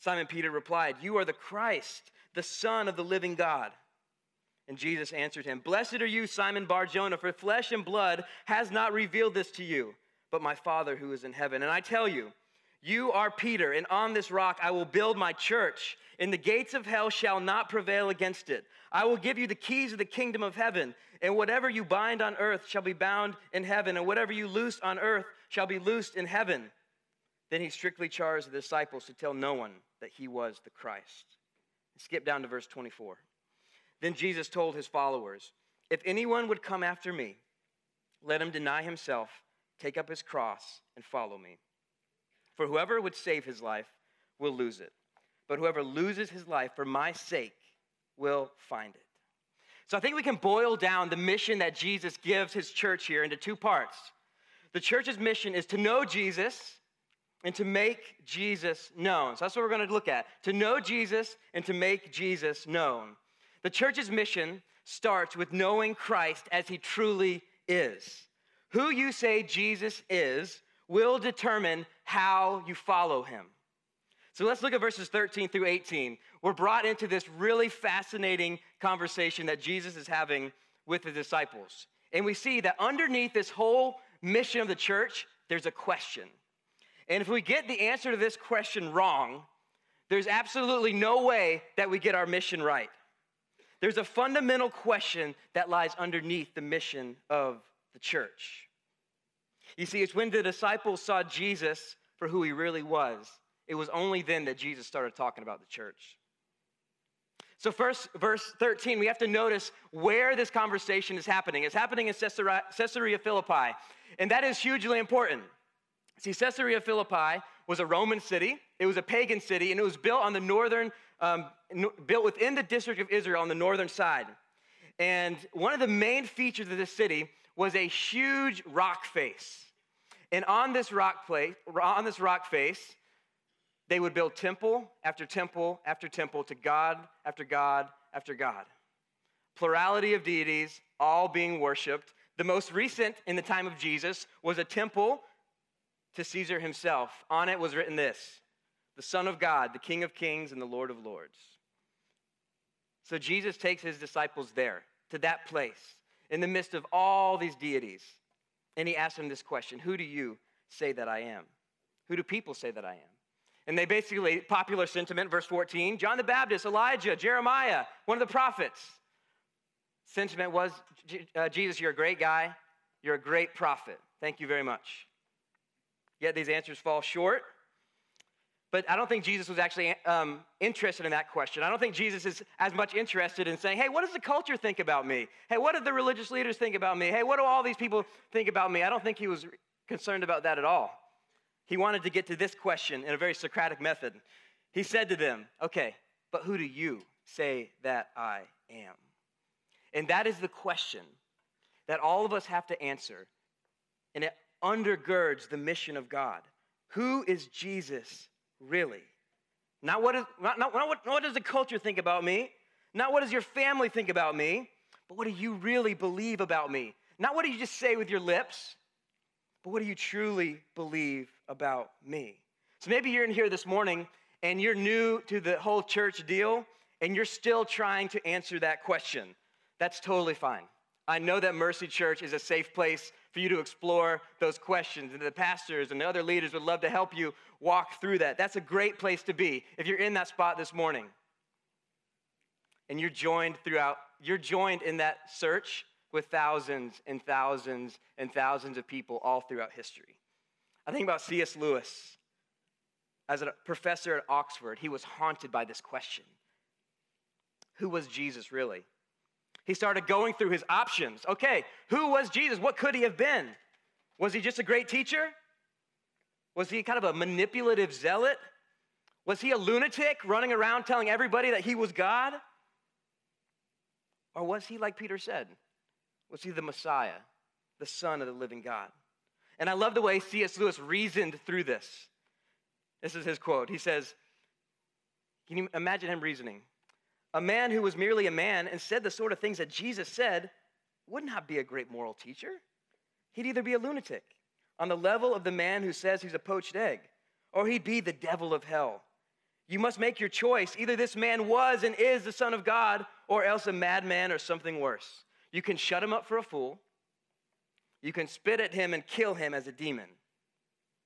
Simon 0.00 0.26
Peter 0.26 0.50
replied, 0.50 0.96
You 1.00 1.18
are 1.18 1.24
the 1.24 1.32
Christ, 1.32 2.10
the 2.34 2.42
Son 2.42 2.88
of 2.88 2.96
the 2.96 3.04
living 3.04 3.34
God. 3.34 3.72
And 4.68 4.76
Jesus 4.76 5.12
answered 5.12 5.46
him, 5.46 5.60
Blessed 5.60 6.02
are 6.02 6.06
you, 6.06 6.26
Simon 6.26 6.66
Bar 6.66 6.86
Jonah, 6.86 7.16
for 7.16 7.32
flesh 7.32 7.72
and 7.72 7.84
blood 7.84 8.24
has 8.44 8.70
not 8.70 8.92
revealed 8.92 9.34
this 9.34 9.50
to 9.52 9.64
you, 9.64 9.94
but 10.30 10.42
my 10.42 10.54
Father 10.54 10.94
who 10.94 11.12
is 11.12 11.24
in 11.24 11.32
heaven. 11.32 11.62
And 11.62 11.70
I 11.70 11.80
tell 11.80 12.06
you, 12.06 12.32
you 12.82 13.12
are 13.12 13.30
Peter, 13.30 13.72
and 13.72 13.86
on 13.90 14.14
this 14.14 14.30
rock 14.30 14.58
I 14.62 14.70
will 14.70 14.84
build 14.84 15.16
my 15.16 15.32
church, 15.32 15.96
and 16.18 16.32
the 16.32 16.38
gates 16.38 16.74
of 16.74 16.86
hell 16.86 17.10
shall 17.10 17.40
not 17.40 17.68
prevail 17.68 18.08
against 18.08 18.50
it. 18.50 18.64
I 18.92 19.04
will 19.04 19.16
give 19.16 19.38
you 19.38 19.46
the 19.46 19.54
keys 19.54 19.92
of 19.92 19.98
the 19.98 20.04
kingdom 20.04 20.42
of 20.42 20.54
heaven, 20.54 20.94
and 21.20 21.36
whatever 21.36 21.68
you 21.68 21.84
bind 21.84 22.22
on 22.22 22.36
earth 22.36 22.66
shall 22.68 22.82
be 22.82 22.92
bound 22.92 23.34
in 23.52 23.64
heaven, 23.64 23.96
and 23.96 24.06
whatever 24.06 24.32
you 24.32 24.46
loose 24.46 24.78
on 24.80 24.98
earth 24.98 25.26
shall 25.48 25.66
be 25.66 25.78
loosed 25.78 26.14
in 26.16 26.26
heaven. 26.26 26.70
Then 27.50 27.60
he 27.60 27.70
strictly 27.70 28.08
charged 28.08 28.46
the 28.48 28.52
disciples 28.52 29.06
to 29.06 29.14
tell 29.14 29.34
no 29.34 29.54
one 29.54 29.72
that 30.00 30.10
he 30.10 30.28
was 30.28 30.60
the 30.62 30.70
Christ. 30.70 31.24
Skip 31.98 32.24
down 32.24 32.42
to 32.42 32.48
verse 32.48 32.66
24. 32.66 33.16
Then 34.00 34.14
Jesus 34.14 34.48
told 34.48 34.76
his 34.76 34.86
followers, 34.86 35.52
If 35.90 36.00
anyone 36.04 36.46
would 36.48 36.62
come 36.62 36.84
after 36.84 37.12
me, 37.12 37.38
let 38.22 38.40
him 38.40 38.50
deny 38.50 38.82
himself, 38.82 39.30
take 39.80 39.98
up 39.98 40.08
his 40.08 40.22
cross, 40.22 40.82
and 40.94 41.04
follow 41.04 41.36
me. 41.38 41.58
For 42.58 42.66
whoever 42.66 43.00
would 43.00 43.14
save 43.14 43.44
his 43.44 43.62
life 43.62 43.86
will 44.40 44.50
lose 44.50 44.80
it, 44.80 44.92
but 45.48 45.60
whoever 45.60 45.80
loses 45.80 46.28
his 46.28 46.48
life 46.48 46.72
for 46.74 46.84
my 46.84 47.12
sake 47.12 47.54
will 48.16 48.50
find 48.68 48.96
it. 48.96 49.04
So 49.86 49.96
I 49.96 50.00
think 50.00 50.16
we 50.16 50.24
can 50.24 50.34
boil 50.34 50.74
down 50.74 51.08
the 51.08 51.16
mission 51.16 51.60
that 51.60 51.76
Jesus 51.76 52.16
gives 52.16 52.52
his 52.52 52.72
church 52.72 53.06
here 53.06 53.22
into 53.22 53.36
two 53.36 53.54
parts. 53.54 53.96
The 54.72 54.80
church's 54.80 55.18
mission 55.18 55.54
is 55.54 55.66
to 55.66 55.78
know 55.78 56.04
Jesus 56.04 56.60
and 57.44 57.54
to 57.54 57.64
make 57.64 58.16
Jesus 58.24 58.90
known. 58.96 59.36
So 59.36 59.44
that's 59.44 59.54
what 59.54 59.62
we're 59.62 59.68
going 59.76 59.86
to 59.86 59.94
look 59.94 60.08
at 60.08 60.26
to 60.42 60.52
know 60.52 60.80
Jesus 60.80 61.36
and 61.54 61.64
to 61.64 61.72
make 61.72 62.12
Jesus 62.12 62.66
known. 62.66 63.14
The 63.62 63.70
church's 63.70 64.10
mission 64.10 64.62
starts 64.82 65.36
with 65.36 65.52
knowing 65.52 65.94
Christ 65.94 66.48
as 66.50 66.66
he 66.66 66.76
truly 66.76 67.40
is. 67.68 68.24
Who 68.70 68.90
you 68.90 69.12
say 69.12 69.44
Jesus 69.44 70.02
is 70.10 70.60
will 70.88 71.18
determine 71.18 71.86
how 72.04 72.64
you 72.66 72.74
follow 72.74 73.22
him. 73.22 73.46
So 74.32 74.44
let's 74.44 74.62
look 74.62 74.72
at 74.72 74.80
verses 74.80 75.08
13 75.08 75.48
through 75.48 75.66
18. 75.66 76.16
We're 76.42 76.52
brought 76.52 76.84
into 76.84 77.06
this 77.06 77.28
really 77.28 77.68
fascinating 77.68 78.58
conversation 78.80 79.46
that 79.46 79.60
Jesus 79.60 79.96
is 79.96 80.06
having 80.06 80.52
with 80.86 81.02
the 81.02 81.10
disciples. 81.10 81.86
And 82.12 82.24
we 82.24 82.34
see 82.34 82.60
that 82.60 82.76
underneath 82.78 83.34
this 83.34 83.50
whole 83.50 83.96
mission 84.22 84.60
of 84.60 84.68
the 84.68 84.74
church, 84.74 85.26
there's 85.48 85.66
a 85.66 85.70
question. 85.70 86.28
And 87.08 87.20
if 87.20 87.28
we 87.28 87.42
get 87.42 87.68
the 87.68 87.80
answer 87.80 88.10
to 88.10 88.16
this 88.16 88.36
question 88.36 88.92
wrong, 88.92 89.42
there's 90.08 90.26
absolutely 90.26 90.92
no 90.92 91.24
way 91.24 91.62
that 91.76 91.90
we 91.90 91.98
get 91.98 92.14
our 92.14 92.26
mission 92.26 92.62
right. 92.62 92.90
There's 93.80 93.98
a 93.98 94.04
fundamental 94.04 94.70
question 94.70 95.34
that 95.54 95.68
lies 95.68 95.94
underneath 95.98 96.54
the 96.54 96.60
mission 96.60 97.16
of 97.28 97.60
the 97.92 97.98
church. 97.98 98.67
You 99.76 99.86
see, 99.86 100.02
it's 100.02 100.14
when 100.14 100.30
the 100.30 100.42
disciples 100.42 101.02
saw 101.02 101.22
Jesus 101.22 101.96
for 102.16 102.28
who 102.28 102.42
he 102.42 102.52
really 102.52 102.82
was 102.82 103.28
it 103.68 103.74
was 103.74 103.90
only 103.90 104.22
then 104.22 104.46
that 104.46 104.56
Jesus 104.56 104.86
started 104.86 105.14
talking 105.14 105.42
about 105.42 105.60
the 105.60 105.66
church. 105.66 106.16
So, 107.58 107.70
first, 107.70 108.08
verse 108.18 108.52
13, 108.60 108.98
we 108.98 109.06
have 109.06 109.18
to 109.18 109.26
notice 109.26 109.72
where 109.90 110.34
this 110.34 110.48
conversation 110.48 111.18
is 111.18 111.26
happening. 111.26 111.64
It's 111.64 111.74
happening 111.74 112.08
in 112.08 112.14
Caesarea, 112.14 113.18
Philippi, 113.18 113.74
and 114.18 114.30
that 114.30 114.44
is 114.44 114.58
hugely 114.58 114.98
important. 114.98 115.42
See, 116.18 116.32
Caesarea 116.32 116.80
Philippi 116.80 117.42
was 117.66 117.80
a 117.80 117.86
Roman 117.86 118.20
city, 118.20 118.58
it 118.78 118.86
was 118.86 118.96
a 118.96 119.02
pagan 119.02 119.40
city, 119.40 119.70
and 119.70 119.78
it 119.78 119.84
was 119.84 119.96
built 119.96 120.22
on 120.22 120.32
the 120.32 120.40
northern, 120.40 120.90
um, 121.20 121.46
built 122.06 122.24
within 122.24 122.54
the 122.54 122.62
district 122.62 123.00
of 123.00 123.10
Israel 123.10 123.42
on 123.42 123.48
the 123.48 123.54
northern 123.54 123.88
side. 123.88 124.26
And 124.98 125.36
one 125.52 125.74
of 125.74 125.80
the 125.80 125.88
main 125.88 126.24
features 126.24 126.68
of 126.68 126.78
this 126.78 126.92
city 126.92 127.28
was 127.58 127.74
a 127.74 127.88
huge 127.88 128.62
rock 128.72 129.04
face. 129.04 129.64
And 130.30 130.44
on 130.44 130.72
this 130.72 130.92
rock 130.92 131.26
place, 131.26 131.56
on 131.82 132.04
this 132.04 132.20
rock 132.20 132.46
face, 132.46 132.80
they 133.88 133.98
would 133.98 134.14
build 134.14 134.36
temple 134.36 134.88
after 135.02 135.26
temple 135.26 135.80
after 135.84 136.08
temple 136.08 136.44
to 136.44 136.54
God 136.54 136.98
after 137.26 137.42
God 137.42 137.88
after 138.14 138.32
God. 138.32 138.64
Plurality 139.56 140.14
of 140.14 140.22
deities, 140.22 140.80
all 141.00 141.26
being 141.26 141.58
worshiped. 141.58 142.14
The 142.36 142.44
most 142.44 142.72
recent 142.72 143.16
in 143.26 143.34
the 143.34 143.42
time 143.42 143.66
of 143.66 143.76
Jesus 143.76 144.28
was 144.44 144.58
a 144.58 144.64
temple 144.64 145.20
to 146.14 146.22
Caesar 146.22 146.60
himself. 146.60 147.10
On 147.28 147.48
it 147.48 147.58
was 147.58 147.74
written 147.74 147.96
this 147.96 148.40
the 148.96 149.02
Son 149.02 149.26
of 149.26 149.40
God, 149.40 149.72
the 149.72 149.80
King 149.80 150.04
of 150.04 150.14
kings, 150.14 150.52
and 150.52 150.62
the 150.62 150.66
Lord 150.66 150.90
of 150.92 151.04
lords. 151.04 151.36
So 153.02 153.18
Jesus 153.18 153.56
takes 153.56 153.82
his 153.82 153.98
disciples 153.98 154.52
there, 154.54 154.82
to 155.10 155.18
that 155.18 155.46
place, 155.46 155.96
in 156.30 156.40
the 156.40 156.46
midst 156.46 156.74
of 156.74 156.86
all 156.92 157.38
these 157.38 157.56
deities. 157.56 158.02
And 158.76 158.86
he 158.86 158.96
asked 158.96 159.16
them 159.16 159.28
this 159.28 159.42
question 159.42 159.78
Who 159.78 159.96
do 159.96 160.04
you 160.04 160.38
say 160.68 160.92
that 160.92 161.08
I 161.08 161.20
am? 161.20 161.44
Who 162.08 162.16
do 162.16 162.22
people 162.22 162.54
say 162.54 162.70
that 162.70 162.84
I 162.84 162.92
am? 162.92 163.10
And 163.66 163.76
they 163.76 163.84
basically, 163.84 164.38
popular 164.40 164.86
sentiment, 164.86 165.30
verse 165.30 165.44
14, 165.44 165.98
John 165.98 166.16
the 166.16 166.24
Baptist, 166.24 166.64
Elijah, 166.64 167.14
Jeremiah, 167.14 167.84
one 168.06 168.20
of 168.20 168.26
the 168.26 168.32
prophets. 168.32 168.80
Sentiment 170.06 170.52
was, 170.52 170.72
uh, 171.36 171.50
Jesus, 171.50 171.78
you're 171.78 171.90
a 171.90 171.94
great 171.94 172.18
guy. 172.18 172.56
You're 173.02 173.16
a 173.16 173.20
great 173.20 173.54
prophet. 173.54 174.00
Thank 174.20 174.40
you 174.40 174.46
very 174.46 174.62
much. 174.62 175.06
Yet 176.20 176.34
these 176.34 176.48
answers 176.48 176.78
fall 176.78 177.02
short. 177.02 177.42
But 178.70 178.88
I 178.90 178.96
don't 178.96 179.08
think 179.08 179.24
Jesus 179.24 179.48
was 179.48 179.58
actually 179.58 179.94
um, 180.04 180.40
interested 180.60 181.06
in 181.06 181.10
that 181.12 181.30
question. 181.30 181.62
I 181.62 181.70
don't 181.70 181.78
think 181.78 181.94
Jesus 181.94 182.26
is 182.26 182.42
as 182.58 182.74
much 182.74 182.94
interested 182.94 183.48
in 183.48 183.56
saying, 183.56 183.78
hey, 183.78 183.88
what 183.88 184.02
does 184.04 184.12
the 184.12 184.20
culture 184.20 184.58
think 184.58 184.78
about 184.78 185.06
me? 185.06 185.26
Hey, 185.48 185.56
what 185.56 185.74
do 185.74 185.80
the 185.80 185.92
religious 185.92 186.30
leaders 186.30 186.58
think 186.58 186.74
about 186.74 186.98
me? 186.98 187.06
Hey, 187.06 187.22
what 187.22 187.38
do 187.38 187.44
all 187.44 187.62
these 187.62 187.78
people 187.78 188.04
think 188.30 188.46
about 188.46 188.70
me? 188.70 188.82
I 188.82 188.90
don't 188.90 189.02
think 189.02 189.18
he 189.18 189.26
was 189.26 189.46
concerned 189.86 190.22
about 190.22 190.42
that 190.42 190.58
at 190.58 190.66
all. 190.66 190.90
He 191.64 191.78
wanted 191.78 192.02
to 192.02 192.10
get 192.10 192.26
to 192.26 192.36
this 192.36 192.54
question 192.54 193.04
in 193.04 193.14
a 193.14 193.16
very 193.16 193.34
Socratic 193.34 193.80
method. 193.80 194.12
He 194.72 194.82
said 194.82 195.08
to 195.08 195.16
them, 195.16 195.46
okay, 195.62 195.94
but 196.30 196.42
who 196.44 196.58
do 196.58 196.64
you 196.64 197.00
say 197.24 197.70
that 197.82 198.08
I 198.16 198.40
am? 198.70 198.94
And 199.94 200.08
that 200.08 200.26
is 200.26 200.38
the 200.38 200.48
question 200.48 201.02
that 201.86 202.00
all 202.00 202.26
of 202.26 202.34
us 202.34 202.44
have 202.46 202.66
to 202.66 202.82
answer. 202.82 203.26
And 204.14 204.24
it 204.24 204.34
undergirds 204.62 205.48
the 205.48 205.56
mission 205.56 205.96
of 205.96 206.10
God. 206.10 206.42
Who 206.88 207.24
is 207.26 207.46
Jesus 207.46 208.28
really? 208.66 209.02
Not 209.82 210.02
what, 210.02 210.14
is, 210.14 210.24
not, 210.40 210.58
not, 210.58 210.74
not 210.74 210.88
what, 210.88 211.06
what 211.06 211.22
does 211.22 211.34
the 211.34 211.40
culture 211.40 211.78
think 211.78 211.98
about 211.98 212.24
me? 212.24 212.50
Not 212.94 213.12
what 213.12 213.20
does 213.20 213.32
your 213.32 213.42
family 213.42 213.88
think 213.88 214.08
about 214.08 214.36
me? 214.36 214.68
But 215.08 215.16
what 215.16 215.26
do 215.26 215.32
you 215.32 215.54
really 215.54 215.94
believe 215.94 216.40
about 216.40 216.70
me? 216.70 216.94
Not 217.18 217.34
what 217.34 217.44
do 217.44 217.50
you 217.50 217.58
just 217.58 217.76
say 217.76 217.96
with 217.96 218.10
your 218.10 218.20
lips, 218.20 218.76
but 219.64 219.70
what 219.70 219.80
do 219.80 219.86
you 219.86 219.94
truly 219.94 220.60
believe 220.74 221.32
about 221.48 221.90
me? 222.04 222.40
So 222.80 222.90
maybe 222.90 223.10
you're 223.10 223.24
in 223.24 223.30
here 223.30 223.48
this 223.48 223.66
morning 223.66 224.06
and 224.42 224.60
you're 224.60 224.74
new 224.74 225.20
to 225.26 225.40
the 225.40 225.58
whole 225.58 225.82
church 225.82 226.26
deal 226.26 226.64
and 227.00 227.14
you're 227.16 227.24
still 227.24 227.64
trying 227.64 228.08
to 228.10 228.26
answer 228.26 228.58
that 228.60 228.84
question. 228.84 229.34
That's 229.78 230.00
totally 230.00 230.34
fine. 230.34 230.64
I 231.06 231.18
know 231.18 231.40
that 231.40 231.54
Mercy 231.54 231.86
Church 231.86 232.22
is 232.22 232.32
a 232.32 232.38
safe 232.38 232.74
place 232.74 233.12
for 233.30 233.40
you 233.40 233.48
to 233.50 233.60
explore 233.60 234.22
those 234.40 234.58
questions, 234.58 235.12
and 235.12 235.20
the 235.20 235.30
pastors 235.30 235.90
and 235.90 236.00
the 236.00 236.08
other 236.08 236.22
leaders 236.22 236.52
would 236.52 236.62
love 236.62 236.80
to 236.80 236.88
help 236.88 237.16
you 237.16 237.34
walk 237.60 238.00
through 238.00 238.18
that. 238.18 238.38
That's 238.38 238.56
a 238.56 238.60
great 238.60 238.98
place 238.98 239.22
to 239.24 239.34
be 239.34 239.64
if 239.76 239.86
you're 239.86 239.98
in 239.98 240.14
that 240.14 240.28
spot 240.28 240.56
this 240.56 240.72
morning. 240.72 241.06
And 242.88 242.98
you're 242.98 243.10
joined 243.10 243.56
throughout, 243.64 243.98
you're 244.22 244.38
joined 244.38 244.82
in 244.82 244.96
that 244.98 245.18
search 245.30 245.84
with 246.10 246.26
thousands 246.26 247.02
and 247.06 247.22
thousands 247.22 247.98
and 248.16 248.32
thousands 248.32 248.78
of 248.78 248.86
people 248.86 249.20
all 249.22 249.42
throughout 249.42 249.72
history. 249.72 250.16
I 250.86 250.92
think 250.92 251.04
about 251.04 251.20
C.S. 251.20 251.54
Lewis. 251.54 252.16
As 253.28 253.42
a 253.42 253.52
professor 253.66 254.16
at 254.16 254.24
Oxford, 254.26 254.78
he 254.78 254.88
was 254.88 255.04
haunted 255.04 255.52
by 255.52 255.66
this 255.66 255.82
question 255.82 256.24
Who 257.74 257.90
was 257.90 258.06
Jesus 258.06 258.52
really? 258.52 258.84
He 259.68 259.74
started 259.74 260.06
going 260.06 260.32
through 260.32 260.48
his 260.48 260.64
options. 260.70 261.26
Okay, 261.28 261.62
who 261.90 262.08
was 262.08 262.30
Jesus? 262.30 262.58
What 262.58 262.78
could 262.78 262.94
he 262.94 263.02
have 263.02 263.18
been? 263.18 263.48
Was 264.18 264.32
he 264.32 264.40
just 264.40 264.58
a 264.58 264.62
great 264.62 264.88
teacher? 264.88 265.26
Was 266.56 266.70
he 266.70 266.82
kind 266.82 266.96
of 266.96 267.04
a 267.04 267.12
manipulative 267.12 267.92
zealot? 267.92 268.38
Was 269.26 269.42
he 269.42 269.50
a 269.50 269.58
lunatic 269.58 270.16
running 270.24 270.52
around 270.52 270.84
telling 270.84 271.10
everybody 271.10 271.50
that 271.50 271.60
he 271.60 271.74
was 271.74 271.92
God? 271.92 272.32
Or 274.34 274.42
was 274.42 274.64
he, 274.64 274.78
like 274.78 274.96
Peter 274.96 275.18
said, 275.18 275.48
was 276.30 276.42
he 276.42 276.50
the 276.50 276.62
Messiah, 276.62 277.20
the 277.78 277.84
Son 277.84 278.22
of 278.22 278.26
the 278.26 278.32
living 278.32 278.62
God? 278.62 278.88
And 279.58 279.68
I 279.68 279.74
love 279.74 279.92
the 279.94 280.00
way 280.00 280.18
C.S. 280.18 280.56
Lewis 280.56 280.78
reasoned 280.78 281.38
through 281.44 281.64
this. 281.64 282.08
This 283.02 283.14
is 283.14 283.26
his 283.26 283.38
quote. 283.38 283.68
He 283.68 283.76
says, 283.76 284.14
Can 285.46 285.58
you 285.58 285.68
imagine 285.74 286.08
him 286.08 286.20
reasoning? 286.20 286.62
A 287.34 287.40
man 287.40 287.70
who 287.70 287.82
was 287.82 287.96
merely 287.96 288.26
a 288.26 288.30
man 288.30 288.68
and 288.68 288.80
said 288.80 289.02
the 289.02 289.10
sort 289.10 289.32
of 289.32 289.38
things 289.38 289.58
that 289.58 289.68
Jesus 289.68 290.08
said 290.08 290.50
would 291.08 291.24
not 291.24 291.46
be 291.46 291.58
a 291.58 291.64
great 291.64 291.90
moral 291.90 292.14
teacher. 292.14 292.60
He'd 293.32 293.46
either 293.46 293.62
be 293.62 293.74
a 293.74 293.78
lunatic 293.78 294.24
on 294.78 294.88
the 294.88 294.96
level 294.96 295.34
of 295.34 295.44
the 295.44 295.50
man 295.50 295.82
who 295.82 295.92
says 295.92 296.22
he's 296.22 296.34
a 296.34 296.38
poached 296.38 296.76
egg, 296.76 297.00
or 297.52 297.66
he'd 297.66 297.84
be 297.84 298.00
the 298.00 298.12
devil 298.12 298.54
of 298.54 298.64
hell. 298.64 299.02
You 299.68 299.78
must 299.78 299.98
make 299.98 300.18
your 300.18 300.28
choice. 300.30 300.74
Either 300.78 300.96
this 300.96 301.16
man 301.16 301.46
was 301.46 301.82
and 301.84 301.94
is 301.96 302.24
the 302.24 302.32
Son 302.32 302.54
of 302.54 302.64
God, 302.64 303.04
or 303.28 303.44
else 303.44 303.66
a 303.66 303.72
madman 303.72 304.32
or 304.32 304.38
something 304.38 304.80
worse. 304.80 305.24
You 305.52 305.60
can 305.60 305.76
shut 305.76 306.02
him 306.02 306.12
up 306.12 306.26
for 306.26 306.38
a 306.38 306.42
fool, 306.42 306.80
you 308.02 308.12
can 308.12 308.28
spit 308.28 308.60
at 308.60 308.72
him 308.72 308.94
and 308.94 309.06
kill 309.06 309.34
him 309.34 309.54
as 309.54 309.66
a 309.66 309.72
demon, 309.72 310.08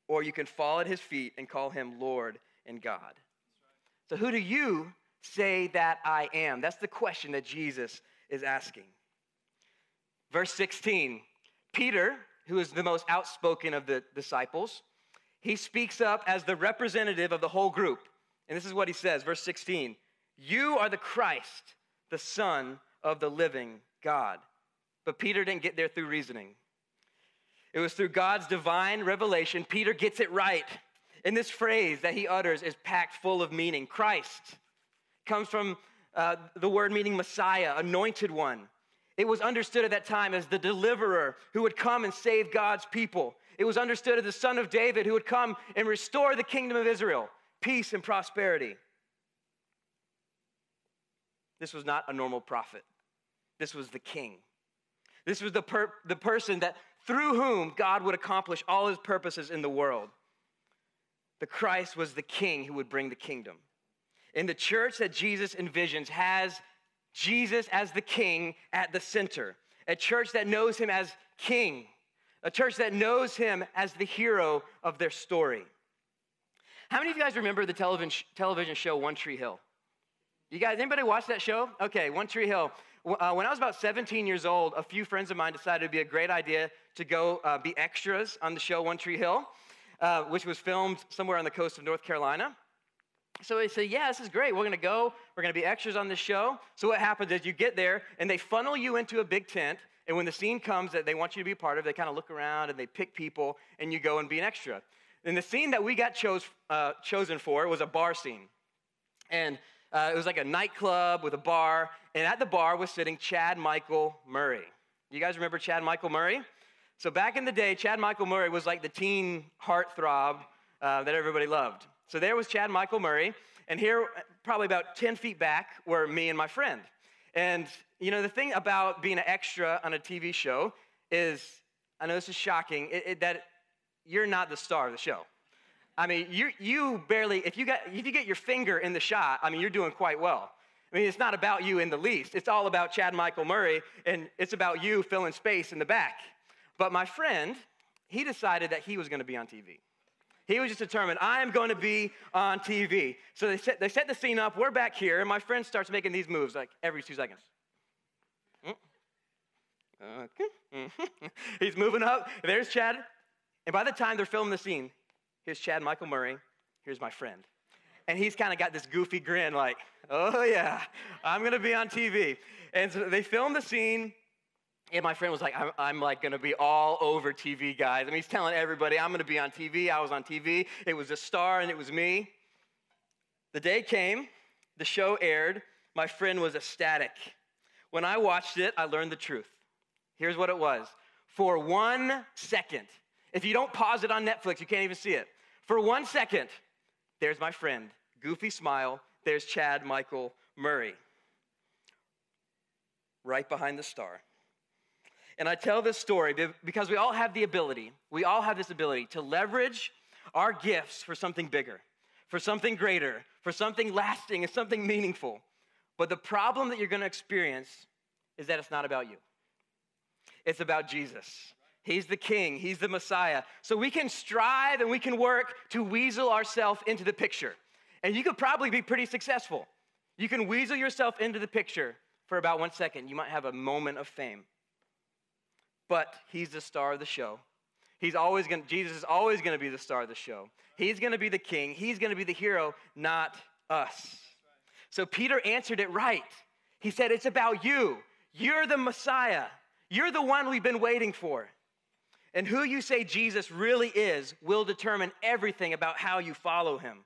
or 0.09 0.23
you 0.23 0.33
can 0.33 0.47
fall 0.47 0.81
at 0.81 0.87
his 0.87 1.01
feet 1.01 1.33
and 1.39 1.49
call 1.49 1.71
him 1.71 1.99
Lord 1.99 2.39
and 2.67 2.81
God. 2.81 3.15
So, 4.09 4.17
who 4.17 4.31
do 4.31 4.39
you 4.39 4.93
say 5.23 5.69
that 5.69 5.99
I 6.05 6.29
am? 6.35 6.61
That's 6.61 6.77
the 6.77 6.89
question 6.89 7.33
that 7.33 7.45
Jesus 7.45 8.01
is 8.29 8.43
asking. 8.43 8.85
Verse 10.33 10.53
16 10.53 11.21
Peter, 11.73 12.17
who 12.49 12.59
is 12.59 12.71
the 12.71 12.83
most 12.83 13.07
outspoken 13.09 13.73
of 13.73 13.87
the 13.87 14.03
disciples, 14.15 14.83
he 15.41 15.57
speaks 15.57 16.01
up 16.03 16.23
as 16.27 16.45
the 16.45 16.55
representative 16.55 17.33
of 17.33 17.41
the 17.41 17.49
whole 17.49 17.71
group. 17.71 18.01
And 18.49 18.57
this 18.57 18.67
is 18.67 18.75
what 18.75 18.89
he 18.89 18.95
says, 18.95 19.23
verse 19.23 19.41
16 19.43 19.97
You 20.37 20.77
are 20.79 20.89
the 20.89 20.99
Christ, 20.99 21.75
the 22.11 22.19
Son 22.19 22.79
of 23.03 23.21
the 23.21 23.31
living 23.31 23.81
God. 24.03 24.39
But 25.05 25.19
Peter 25.19 25.45
didn't 25.45 25.63
get 25.63 25.77
there 25.77 25.89
through 25.89 26.07
reasoning. 26.07 26.55
It 27.73 27.81
was 27.81 27.95
through 27.95 28.11
God's 28.11 28.47
divine 28.47 29.03
revelation. 29.03 29.65
Peter 29.65 29.95
gets 29.95 30.21
it 30.21 30.31
right. 30.31 30.67
And 31.25 31.37
this 31.37 31.51
phrase 31.51 32.01
that 32.03 32.15
he 32.15 32.29
utters 32.29 32.63
is 32.63 32.77
packed 32.85 33.17
full 33.23 33.43
of 33.43 33.51
meaning 33.51 33.87
Christ 33.87 34.57
comes 35.27 35.49
from 35.49 35.77
uh, 36.15 36.37
the 36.57 36.69
word 36.69 36.93
meaning 36.93 37.17
Messiah, 37.17 37.75
anointed 37.77 38.31
one. 38.31 38.69
It 39.17 39.27
was 39.27 39.41
understood 39.41 39.85
at 39.85 39.91
that 39.91 40.05
time 40.05 40.35
as 40.35 40.47
the 40.47 40.59
deliverer 40.59 41.37
who 41.53 41.63
would 41.63 41.77
come 41.77 42.05
and 42.05 42.13
save 42.13 42.53
God's 42.53 42.87
people. 42.91 43.35
It 43.59 43.65
was 43.65 43.77
understood 43.77 44.19
as 44.19 44.25
the 44.25 44.33
son 44.33 44.59
of 44.59 44.71
David 44.71 45.07
who 45.07 45.13
would 45.13 45.27
come 45.27 45.57
and 45.77 45.87
restore 45.87 46.35
the 46.35 46.43
kingdom 46.43 46.77
of 46.77 46.87
Israel, 46.87 47.29
peace 47.61 47.93
and 47.93 48.03
prosperity. 48.03 48.77
This 51.61 51.75
was 51.75 51.85
not 51.85 52.05
a 52.09 52.13
normal 52.13 52.41
prophet. 52.41 52.83
This 53.59 53.75
was 53.75 53.89
the 53.89 53.99
king. 53.99 54.39
This 55.27 55.41
was 55.41 55.53
the, 55.53 55.63
per- 55.63 55.93
the 56.07 56.17
person 56.17 56.61
that 56.61 56.77
through 57.07 57.35
whom 57.35 57.75
God 57.77 58.03
would 58.03 58.15
accomplish 58.15 58.65
all 58.67 58.89
his 58.89 58.99
purposes 58.99 59.51
in 59.51 59.63
the 59.63 59.69
world. 59.69 60.09
The 61.41 61.47
Christ 61.47 61.97
was 61.97 62.15
the 62.15 62.23
king 62.23 62.65
who 62.65 62.75
would 62.75 62.89
bring 62.89 63.09
the 63.09 63.15
kingdom. 63.15 63.57
And 64.35 64.49
the 64.49 64.55
church 64.55 64.99
that 64.99 65.13
Jesus 65.13 65.55
envisions 65.55 66.09
has 66.09 66.61
Jesus 67.13 67.69
as 67.71 67.93
the 67.93 68.01
king 68.01 68.55
at 68.73 68.93
the 68.93 69.01
center. 69.01 69.57
A 69.89 69.97
church 69.97 70.33
that 70.33 70.47
knows 70.47 70.79
him 70.79 70.91
as 70.91 71.13
king. 71.37 71.87
A 72.43 72.51
church 72.51 72.77
that 72.77 72.93
knows 72.93 73.37
him 73.37 73.65
as 73.75 73.93
the 73.93 74.05
hero 74.05 74.63
of 74.83 74.99
their 74.99 75.11
story. 75.11 75.65
How 76.89 76.99
many 76.99 77.11
of 77.11 77.17
you 77.17 77.23
guys 77.23 77.37
remember 77.37 77.65
the 77.67 77.73
television, 77.73 78.25
television 78.37 78.75
show 78.75 78.97
One 78.97 79.15
Tree 79.15 79.37
Hill? 79.37 79.61
You 80.51 80.59
guys, 80.59 80.79
anybody 80.79 81.03
watch 81.03 81.27
that 81.29 81.41
show? 81.41 81.71
Okay, 81.81 82.11
One 82.11 82.27
Tree 82.27 82.47
Hill. 82.47 82.71
Uh, 83.05 83.33
when 83.33 83.47
I 83.47 83.51
was 83.51 83.59
about 83.59 83.81
17 83.81 84.27
years 84.27 84.45
old, 84.45 84.75
a 84.77 84.83
few 84.83 85.05
friends 85.05 85.31
of 85.31 85.37
mine 85.37 85.53
decided 85.53 85.83
it'd 85.83 85.91
be 85.91 86.01
a 86.01 86.05
great 86.05 86.31
idea 86.31 86.71
to 86.95 87.05
go 87.05 87.41
uh, 87.45 87.59
be 87.59 87.77
extras 87.77 88.39
on 88.43 88.55
the 88.55 88.61
show 88.61 88.83
One 88.83 88.99
Tree 88.99 89.17
Hill, 89.17 89.49
uh, 90.01 90.25
which 90.25 90.45
was 90.45 90.59
filmed 90.59 90.99
somewhere 91.09 91.39
on 91.39 91.45
the 91.45 91.51
coast 91.51 91.79
of 91.79 91.85
North 91.85 92.03
Carolina. 92.03 92.55
So 93.43 93.57
they 93.57 93.69
say, 93.69 93.85
Yeah, 93.85 94.09
this 94.09 94.21
is 94.21 94.29
great. 94.29 94.55
We're 94.55 94.63
going 94.63 94.73
to 94.73 94.77
go. 94.77 95.13
We're 95.37 95.43
going 95.43 95.55
to 95.55 95.61
be 95.61 95.65
extras 95.65 95.97
on 95.97 96.09
this 96.09 96.19
show. 96.19 96.59
So 96.77 96.89
what 96.89 96.99
happens 96.99 97.33
is 97.33 97.45
you 97.45 97.53
get 97.53 97.77
there 97.77 98.03
and 98.19 98.29
they 98.29 98.39
funnel 98.39 98.77
you 98.77 98.97
into 98.97 99.21
a 99.21 99.25
big 99.25 99.49
tent. 99.49 99.79
And 100.07 100.17
when 100.17 100.27
the 100.27 100.33
scene 100.33 100.59
comes 100.59 100.93
that 100.93 101.07
they 101.07 101.15
want 101.15 101.37
you 101.37 101.43
to 101.43 101.45
be 101.45 101.55
part 101.55 101.79
of, 101.79 101.85
they 101.85 101.93
kind 101.93 102.09
of 102.09 102.17
look 102.17 102.31
around 102.31 102.71
and 102.71 102.79
they 102.79 102.87
pick 102.87 103.15
people 103.15 103.57
and 103.79 103.93
you 103.93 104.01
go 104.01 104.19
and 104.19 104.29
be 104.29 104.39
an 104.39 104.45
extra. 104.45 104.83
And 105.25 105.37
the 105.37 105.43
scene 105.43 105.71
that 105.71 105.83
we 105.83 105.95
got 105.95 106.15
chose, 106.15 106.45
uh, 106.71 106.93
chosen 107.05 107.39
for 107.39 107.69
was 107.69 107.81
a 107.81 107.87
bar 107.87 108.15
scene. 108.15 108.49
And 109.31 109.59
uh, 109.93 110.11
it 110.13 110.17
was 110.17 110.27
like 110.27 110.39
a 110.39 110.45
nightclub 110.45 111.23
with 111.23 111.35
a 111.35 111.39
bar. 111.39 111.91
And 112.15 112.27
at 112.27 112.39
the 112.39 112.47
bar 112.47 112.77
was 112.77 112.91
sitting 112.91 113.17
Chad 113.17 113.59
Michael 113.59 114.17
Murray. 114.29 114.65
You 115.11 115.21
guys 115.21 115.37
remember 115.37 115.59
Chad 115.59 115.83
Michael 115.83 116.11
Murray? 116.11 116.41
So 116.97 117.11
back 117.11 117.37
in 117.37 117.45
the 117.45 117.53
day, 117.53 117.75
Chad 117.75 117.99
Michael 117.99 118.27
Murray 118.27 118.49
was 118.49 118.67
like 118.67 118.83
the 118.83 118.89
teen 118.89 119.45
heartthrob 119.63 120.39
uh, 120.81 121.03
that 121.05 121.15
everybody 121.15 121.47
loved. 121.47 121.87
So 122.13 122.19
there 122.19 122.37
was 122.37 122.47
Chad 122.47 122.71
Michael 122.71 123.01
Murray, 123.01 123.33
and 123.69 123.81
here, 123.81 124.07
probably 124.43 124.67
about 124.67 124.97
10 124.97 125.17
feet 125.17 125.39
back, 125.39 125.69
were 125.87 126.07
me 126.07 126.29
and 126.29 126.37
my 126.37 126.47
friend. 126.47 126.83
And, 127.35 127.67
you 128.01 128.11
know, 128.11 128.21
the 128.21 128.29
thing 128.29 128.53
about 128.53 129.01
being 129.01 129.17
an 129.17 129.25
extra 129.27 129.81
on 129.83 129.95
a 129.95 129.99
TV 129.99 130.35
show 130.35 130.75
is, 131.11 131.43
I 131.99 132.07
know 132.07 132.15
this 132.15 132.29
is 132.29 132.35
shocking, 132.35 132.91
it, 132.93 133.03
it, 133.07 133.21
that 133.21 133.45
you're 134.05 134.27
not 134.27 134.51
the 134.51 134.59
star 134.59 134.89
of 134.89 134.93
the 134.93 134.99
show. 134.99 135.21
I 135.97 136.07
mean, 136.07 136.27
you, 136.31 136.51
you 136.59 137.03
barely, 137.09 137.39
if 137.47 137.57
you, 137.57 137.65
got, 137.65 137.81
if 137.91 138.05
you 138.05 138.13
get 138.13 138.27
your 138.27 138.37
finger 138.37 138.77
in 138.77 138.93
the 138.93 139.01
shot, 139.01 139.39
I 139.43 139.49
mean, 139.49 139.63
you're 139.63 139.71
doing 139.71 139.91
quite 139.91 140.21
well. 140.21 140.51
I 140.93 140.99
mean, 140.99 141.07
it's 141.07 141.19
not 141.19 141.33
about 141.33 141.65
you 141.65 141.79
in 141.79 141.89
the 141.89 141.97
least. 141.97 142.35
It's 142.35 142.47
all 142.47 142.67
about 142.67 142.93
Chad 142.93 143.15
Michael 143.15 143.47
Murray, 143.47 143.81
and 144.05 144.29
it's 144.39 144.53
about 144.53 144.85
you 144.85 145.03
filling 145.03 145.33
space 145.33 145.73
in 145.73 145.79
the 145.79 145.87
back. 145.87 146.19
But 146.77 146.93
my 146.93 147.07
friend, 147.07 147.57
he 148.09 148.23
decided 148.23 148.69
that 148.69 148.81
he 148.81 148.99
was 148.99 149.09
going 149.09 149.21
to 149.21 149.25
be 149.25 149.39
on 149.39 149.47
TV. 149.47 149.79
He 150.47 150.59
was 150.59 150.71
just 150.71 150.81
determined, 150.81 151.19
I'm 151.21 151.51
going 151.51 151.69
to 151.69 151.77
be 151.77 152.11
on 152.35 152.59
TV. 152.59 153.17
So 153.35 153.47
they 153.47 153.57
set, 153.57 153.79
they 153.79 153.89
set 153.89 154.09
the 154.09 154.15
scene 154.15 154.39
up. 154.39 154.57
We're 154.57 154.71
back 154.71 154.97
here, 154.97 155.21
and 155.21 155.29
my 155.29 155.39
friend 155.39 155.65
starts 155.65 155.91
making 155.91 156.13
these 156.13 156.29
moves 156.29 156.55
like 156.55 156.71
every 156.83 157.03
two 157.03 157.15
seconds. 157.15 157.41
Mm. 158.67 158.75
He's 161.61 161.77
moving 161.77 162.03
up. 162.03 162.29
There's 162.43 162.69
Chad. 162.69 162.97
And 163.67 163.73
by 163.73 163.85
the 163.85 163.93
time 163.93 164.17
they're 164.17 164.27
filming 164.27 164.51
the 164.51 164.59
scene, 164.59 164.91
here's 165.45 165.61
Chad 165.61 165.83
Michael 165.83 166.09
Murray, 166.09 166.37
here's 166.85 167.01
my 167.01 167.11
friend. 167.11 167.45
And 168.09 168.19
he's 168.19 168.35
kind 168.35 168.53
of 168.53 168.59
got 168.59 168.73
this 168.73 168.87
goofy 168.87 169.21
grin, 169.21 169.55
like, 169.55 169.77
oh 170.11 170.43
yeah, 170.43 170.81
I'm 171.23 171.45
gonna 171.45 171.61
be 171.61 171.73
on 171.73 171.89
TV. 171.89 172.37
And 172.75 172.91
so 172.91 173.09
they 173.09 173.23
filmed 173.23 173.55
the 173.55 173.63
scene, 173.63 174.13
and 174.93 175.03
my 175.03 175.15
friend 175.15 175.33
was 175.33 175.41
like, 175.41 175.55
I'm, 175.59 175.71
I'm 175.79 176.01
like 176.01 176.23
gonna 176.23 176.39
be 176.39 176.55
all 176.55 176.99
over 177.01 177.33
TV, 177.33 177.77
guys. 177.77 178.03
I 178.03 178.05
mean, 178.07 178.17
he's 178.17 178.27
telling 178.27 178.55
everybody, 178.55 178.99
I'm 178.99 179.11
gonna 179.11 179.25
be 179.25 179.39
on 179.39 179.51
TV. 179.51 179.91
I 179.91 180.01
was 180.01 180.11
on 180.11 180.23
TV. 180.23 180.67
It 180.87 180.95
was 180.95 181.11
a 181.11 181.17
star, 181.17 181.61
and 181.61 181.71
it 181.71 181.77
was 181.77 181.91
me. 181.91 182.29
The 183.53 183.61
day 183.61 183.83
came, 183.83 184.29
the 184.79 184.85
show 184.85 185.17
aired. 185.21 185.63
My 185.95 186.07
friend 186.07 186.41
was 186.41 186.55
ecstatic. 186.55 187.11
When 187.91 188.05
I 188.05 188.17
watched 188.17 188.57
it, 188.57 188.73
I 188.77 188.85
learned 188.85 189.13
the 189.13 189.17
truth. 189.17 189.49
Here's 190.17 190.37
what 190.37 190.49
it 190.49 190.59
was 190.59 190.87
for 191.33 191.59
one 191.59 192.25
second, 192.35 192.87
if 193.33 193.45
you 193.45 193.55
don't 193.55 193.73
pause 193.73 194.05
it 194.05 194.11
on 194.11 194.27
Netflix, 194.27 194.61
you 194.61 194.67
can't 194.67 194.83
even 194.83 194.97
see 194.97 195.15
it. 195.15 195.27
For 195.67 195.81
one 195.81 196.05
second, 196.05 196.49
there's 197.21 197.41
my 197.41 197.51
friend, 197.51 197.89
goofy 198.21 198.51
smile. 198.51 199.01
There's 199.25 199.45
Chad 199.45 199.87
Michael 199.87 200.35
Murray, 200.57 200.95
right 203.25 203.49
behind 203.49 203.79
the 203.79 203.83
star. 203.83 204.21
And 205.43 205.49
I 205.49 205.57
tell 205.57 205.83
this 205.83 205.99
story 205.99 206.37
because 206.65 206.89
we 206.89 206.95
all 206.95 207.13
have 207.13 207.35
the 207.35 207.43
ability, 207.43 207.91
we 208.13 208.23
all 208.23 208.43
have 208.43 208.57
this 208.57 208.71
ability 208.71 209.07
to 209.07 209.21
leverage 209.21 209.91
our 210.37 210.53
gifts 210.53 211.03
for 211.03 211.17
something 211.17 211.49
bigger, 211.49 211.81
for 212.29 212.39
something 212.39 212.77
greater, 212.77 213.25
for 213.41 213.51
something 213.51 213.93
lasting 213.93 214.45
and 214.45 214.53
something 214.53 214.87
meaningful. 214.87 215.41
But 215.99 216.11
the 216.11 216.17
problem 216.17 216.69
that 216.69 216.79
you're 216.79 216.87
to 216.87 217.03
experience 217.05 217.89
is 218.39 218.47
that 218.47 218.61
it's 218.61 218.71
not 218.71 218.85
about 218.85 219.11
you. 219.11 219.17
It's 220.47 220.61
about 220.61 220.87
Jesus. 220.87 221.27
He's 221.83 222.07
the 222.07 222.17
king, 222.17 222.57
he's 222.57 222.79
the 222.79 222.87
Messiah. 222.87 223.43
So 223.63 223.77
we 223.77 223.91
can 223.91 224.09
strive 224.09 224.81
and 224.81 224.89
we 224.89 225.01
can 225.01 225.19
work 225.19 225.55
to 225.71 225.83
weasel 225.83 226.31
ourselves 226.31 226.81
into 226.87 227.03
the 227.03 227.13
picture. 227.13 227.55
And 228.05 228.15
you 228.15 228.23
could 228.23 228.39
probably 228.39 228.71
be 228.71 228.81
pretty 228.81 229.07
successful. 229.07 229.67
You 230.19 230.29
can 230.29 230.47
weasel 230.47 230.77
yourself 230.77 231.21
into 231.21 231.41
the 231.41 231.49
picture 231.49 231.97
for 232.27 232.39
about 232.39 232.61
one 232.61 232.71
second. 232.71 233.09
You 233.09 233.17
might 233.17 233.31
have 233.31 233.45
a 233.45 233.53
moment 233.53 233.99
of 233.99 234.07
fame. 234.07 234.45
But 235.89 236.15
he's 236.29 236.51
the 236.51 236.61
star 236.61 236.93
of 236.93 237.01
the 237.01 237.07
show. 237.07 237.39
He's 237.99 238.15
always 238.15 238.47
going 238.47 238.65
Jesus 238.67 238.97
is 238.97 239.05
always 239.05 239.41
going 239.41 239.57
to 239.57 239.63
be 239.63 239.69
the 239.69 239.79
star 239.79 240.03
of 240.03 240.09
the 240.09 240.15
show. 240.15 240.49
He's 240.77 240.99
going 240.99 241.13
to 241.13 241.19
be 241.19 241.29
the 241.29 241.39
king. 241.39 241.73
He's 241.73 241.99
going 241.99 242.11
to 242.11 242.17
be 242.17 242.25
the 242.25 242.33
hero, 242.33 242.75
not 242.97 243.37
us. 243.71 244.17
So 244.91 245.07
Peter 245.07 245.41
answered 245.45 245.81
it 245.81 245.91
right. 245.91 246.23
He 246.81 246.91
said, 246.91 247.13
It's 247.13 247.27
about 247.27 247.65
you. 247.65 247.99
You're 248.33 248.67
the 248.67 248.77
Messiah. 248.77 249.45
You're 249.89 250.11
the 250.11 250.23
one 250.23 250.49
we've 250.49 250.63
been 250.63 250.81
waiting 250.81 251.13
for. 251.13 251.49
And 252.35 252.47
who 252.47 252.63
you 252.63 252.81
say 252.81 253.05
Jesus 253.05 253.51
really 253.51 253.89
is 253.89 254.35
will 254.43 254.65
determine 254.65 255.13
everything 255.23 255.75
about 255.75 255.99
how 255.99 256.19
you 256.19 256.35
follow 256.35 256.79
him. 256.79 257.05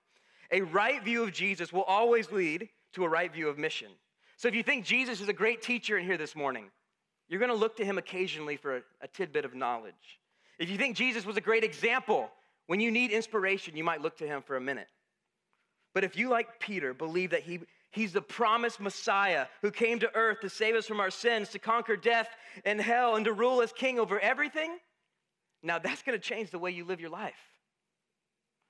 A 0.52 0.60
right 0.60 1.02
view 1.02 1.24
of 1.24 1.32
Jesus 1.32 1.72
will 1.72 1.82
always 1.82 2.30
lead 2.30 2.68
to 2.92 3.04
a 3.04 3.08
right 3.08 3.32
view 3.32 3.48
of 3.48 3.58
mission. 3.58 3.88
So 4.36 4.48
if 4.48 4.54
you 4.54 4.62
think 4.62 4.84
Jesus 4.84 5.20
is 5.20 5.28
a 5.28 5.32
great 5.32 5.62
teacher 5.62 5.98
in 5.98 6.04
here 6.04 6.16
this 6.16 6.36
morning, 6.36 6.70
you're 7.28 7.40
going 7.40 7.50
to 7.50 7.56
look 7.56 7.76
to 7.76 7.84
him 7.84 7.98
occasionally 7.98 8.56
for 8.56 8.76
a, 8.76 8.82
a 9.02 9.08
tidbit 9.08 9.44
of 9.44 9.54
knowledge. 9.54 10.20
If 10.58 10.70
you 10.70 10.78
think 10.78 10.96
Jesus 10.96 11.26
was 11.26 11.36
a 11.36 11.40
great 11.40 11.64
example, 11.64 12.30
when 12.66 12.80
you 12.80 12.90
need 12.90 13.10
inspiration, 13.10 13.76
you 13.76 13.84
might 13.84 14.00
look 14.00 14.16
to 14.18 14.26
him 14.26 14.42
for 14.42 14.56
a 14.56 14.60
minute. 14.60 14.88
But 15.94 16.04
if 16.04 16.16
you, 16.16 16.28
like 16.28 16.60
Peter, 16.60 16.94
believe 16.94 17.30
that 17.30 17.42
he, 17.42 17.60
he's 17.90 18.12
the 18.12 18.20
promised 18.20 18.80
Messiah 18.80 19.46
who 19.62 19.70
came 19.70 19.98
to 20.00 20.14
earth 20.14 20.40
to 20.40 20.50
save 20.50 20.74
us 20.74 20.86
from 20.86 21.00
our 21.00 21.10
sins, 21.10 21.48
to 21.50 21.58
conquer 21.58 21.96
death 21.96 22.28
and 22.64 22.80
hell, 22.80 23.16
and 23.16 23.24
to 23.24 23.32
rule 23.32 23.62
as 23.62 23.72
king 23.72 23.98
over 23.98 24.20
everything, 24.20 24.78
now 25.62 25.78
that's 25.78 26.02
going 26.02 26.18
to 26.18 26.22
change 26.22 26.50
the 26.50 26.58
way 26.58 26.70
you 26.70 26.84
live 26.84 27.00
your 27.00 27.10
life. 27.10 27.34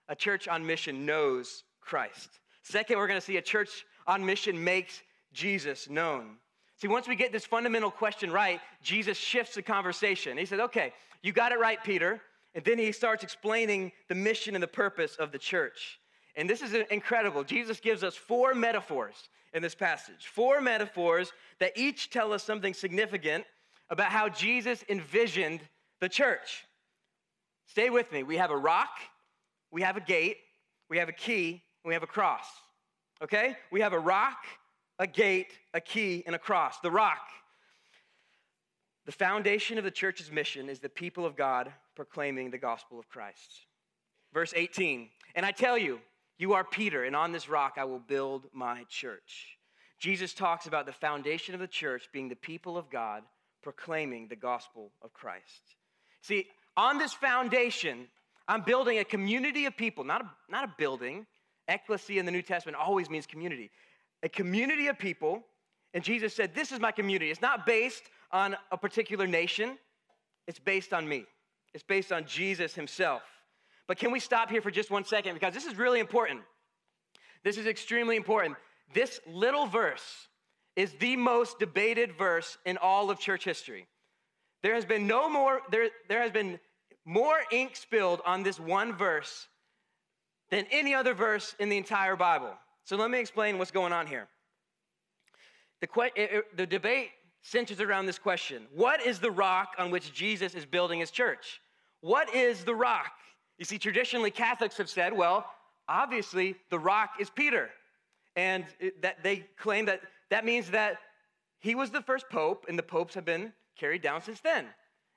A 0.09 0.17
church 0.17 0.49
on 0.49 0.65
mission 0.65 1.05
knows 1.05 1.65
Christ. 1.81 2.31
Second, 2.63 2.99
we're 2.99 3.09
going 3.09 3.21
to 3.21 3.25
see 3.25 3.37
a 3.37 3.43
church 3.43 3.85
on 4.07 4.25
mission 4.25 4.63
makes 4.63 5.03
Jesus 5.33 5.91
known. 5.91 6.37
See, 6.79 6.89
once 6.89 7.09
we 7.09 7.17
get 7.17 7.33
this 7.33 7.47
fundamental 7.47 7.91
question 7.91 8.31
right, 8.31 8.61
Jesus 8.83 9.17
shifts 9.17 9.55
the 9.55 9.63
conversation. 9.63 10.37
He 10.37 10.45
says, 10.45 10.61
Okay, 10.61 10.93
you 11.23 11.33
got 11.33 11.53
it 11.53 11.59
right, 11.59 11.83
Peter. 11.83 12.21
And 12.55 12.65
then 12.65 12.79
he 12.79 12.93
starts 12.93 13.23
explaining 13.23 13.93
the 14.09 14.15
mission 14.15 14.55
and 14.55 14.63
the 14.63 14.69
purpose 14.69 15.17
of 15.17 15.31
the 15.31 15.39
church. 15.39 16.01
And 16.37 16.49
this 16.49 16.63
is 16.63 16.75
incredible. 16.91 17.45
Jesus 17.45 17.81
gives 17.81 18.03
us 18.03 18.15
four 18.15 18.55
metaphors 18.55 19.29
in 19.53 19.63
this 19.63 19.75
passage, 19.75 20.27
four 20.27 20.61
metaphors 20.61 21.33
that 21.61 21.73
each 21.77 22.11
tell 22.11 22.33
us 22.33 22.43
something 22.43 22.75
significant 22.75 23.45
about 23.91 24.11
how 24.11 24.29
Jesus 24.29 24.85
envisioned 24.89 25.61
the 26.01 26.09
church. 26.09 26.65
Stay 27.67 27.91
with 27.91 28.11
me. 28.13 28.23
We 28.23 28.37
have 28.37 28.51
a 28.51 28.57
rock, 28.57 28.91
we 29.71 29.83
have 29.83 29.97
a 29.97 30.01
gate, 30.01 30.39
we 30.89 30.99
have 30.99 31.09
a 31.09 31.13
key, 31.13 31.63
we 31.85 31.95
have 31.95 32.03
a 32.03 32.07
cross. 32.07 32.47
Okay? 33.23 33.57
We 33.71 33.81
have 33.81 33.93
a 33.93 33.99
rock, 33.99 34.39
a 34.99 35.07
gate, 35.07 35.53
a 35.75 35.81
key, 35.81 36.23
and 36.27 36.35
a 36.35 36.39
cross. 36.39 36.79
The 36.81 36.91
rock. 36.91 37.29
The 39.05 39.13
foundation 39.13 39.79
of 39.79 39.85
the 39.85 39.91
church's 39.91 40.33
mission 40.33 40.69
is 40.69 40.81
the 40.81 40.89
people 40.89 41.25
of 41.25 41.37
God 41.37 41.73
proclaiming 41.95 42.51
the 42.51 42.59
gospel 42.59 42.99
of 42.99 43.09
Christ. 43.09 43.67
Verse 44.33 44.53
18, 44.55 45.09
and 45.35 45.47
I 45.47 45.53
tell 45.53 45.79
you, 45.79 46.01
you 46.39 46.53
are 46.55 46.65
Peter, 46.65 47.05
and 47.05 47.17
on 47.17 47.33
this 47.33 47.49
rock 47.49 47.75
I 47.79 47.85
will 47.85 48.01
build 48.01 48.47
my 48.53 48.85
church. 48.89 49.57
Jesus 49.99 50.35
talks 50.35 50.67
about 50.67 50.85
the 50.85 50.93
foundation 50.93 51.55
of 51.55 51.61
the 51.61 51.69
church 51.69 52.09
being 52.13 52.29
the 52.29 52.37
people 52.37 52.77
of 52.77 52.91
God 52.91 53.23
proclaiming 53.63 54.29
the 54.29 54.37
gospel 54.37 54.91
of 55.03 55.13
Christ. 55.15 55.77
See, 56.21 56.47
on 56.77 56.99
this 56.99 57.13
foundation, 57.13 58.09
I'm 58.47 58.63
building 58.63 58.99
a 58.99 59.05
community 59.05 59.65
of 59.65 59.77
people, 59.77 60.05
not 60.05 60.21
a, 60.23 60.31
not 60.51 60.65
a 60.65 60.73
building. 60.77 61.27
Ecclesia 61.69 62.21
in 62.21 62.27
the 62.27 62.33
New 62.33 62.43
Testament 62.43 62.77
always 62.77 63.09
means 63.09 63.27
community. 63.27 63.71
A 64.23 64.29
community 64.29 64.89
of 64.89 64.99
people, 64.99 65.43
and 65.95 66.03
Jesus 66.03 66.35
said, 66.35 66.55
This 66.55 66.73
is 66.73 66.81
my 66.81 66.93
community. 66.93 67.31
It's 67.31 67.43
not 67.43 67.67
based 67.67 68.03
on 68.33 68.57
a 68.73 68.77
particular 68.77 69.27
nation, 69.27 69.79
it's 70.47 70.59
based 70.59 70.93
on 70.93 71.09
me. 71.09 71.25
It's 71.75 71.85
based 71.85 72.13
on 72.13 72.25
Jesus 72.25 72.75
himself. 72.75 73.23
But 73.87 73.99
can 73.99 74.11
we 74.11 74.21
stop 74.21 74.51
here 74.51 74.63
for 74.63 74.71
just 74.71 74.91
one 74.91 75.05
second? 75.05 75.35
Because 75.35 75.53
this 75.53 75.67
is 75.67 75.77
really 75.77 76.01
important. 76.01 76.41
This 77.45 77.59
is 77.59 77.67
extremely 77.67 78.17
important. 78.17 78.57
This 78.95 79.21
little 79.27 79.67
verse 79.67 80.29
is 80.75 80.93
the 80.95 81.17
most 81.17 81.59
debated 81.59 82.13
verse 82.17 82.59
in 82.65 82.77
all 82.79 83.11
of 83.11 83.19
church 83.19 83.45
history. 83.45 83.87
There 84.63 84.75
has 84.75 84.85
been 84.85 85.07
no 85.07 85.29
more, 85.29 85.61
there, 85.71 85.89
there 86.09 86.23
has 86.23 86.31
been 86.31 86.59
more 87.05 87.39
ink 87.53 87.77
spilled 87.77 88.21
on 88.27 88.43
this 88.43 88.59
one 88.59 88.97
verse 88.97 89.49
than 90.51 90.67
any 90.71 90.95
other 90.95 91.15
verse 91.15 91.55
in 91.59 91.69
the 91.69 91.77
entire 91.77 92.17
Bible. 92.17 92.53
So 92.87 92.97
let 92.97 93.11
me 93.11 93.19
explain 93.19 93.59
what's 93.59 93.73
going 93.73 93.93
on 93.93 94.07
here. 94.07 94.29
The, 95.81 95.89
que- 95.89 96.13
it, 96.15 96.57
the 96.57 96.67
debate 96.67 97.11
centers 97.43 97.81
around 97.81 98.07
this 98.07 98.19
question 98.19 98.67
What 98.73 99.05
is 99.05 99.19
the 99.19 99.31
rock 99.31 99.73
on 99.77 99.91
which 99.91 100.15
Jesus 100.15 100.55
is 100.55 100.65
building 100.65 101.01
his 101.01 101.11
church? 101.11 101.61
What 102.01 102.33
is 102.35 102.65
the 102.65 102.75
rock? 102.75 103.11
You 103.59 103.65
see, 103.65 103.79
traditionally, 103.79 104.31
Catholics 104.31 104.77
have 104.79 104.89
said, 104.89 105.13
well, 105.13 105.51
obviously, 105.89 106.55
the 106.71 106.79
rock 106.79 107.15
is 107.19 107.29
Peter. 107.29 107.71
And 108.37 108.65
it, 108.79 109.03
that 109.03 109.23
they 109.23 109.47
claim 109.59 109.87
that 109.87 110.03
that 110.31 110.45
means 110.45 110.71
that 110.71 110.99
he 111.59 111.75
was 111.75 111.91
the 111.91 112.03
first 112.03 112.29
pope, 112.31 112.67
and 112.69 112.79
the 112.79 112.83
popes 112.85 113.15
have 113.15 113.25
been 113.25 113.53
carried 113.77 114.03
down 114.03 114.23
since 114.23 114.41
then. 114.41 114.67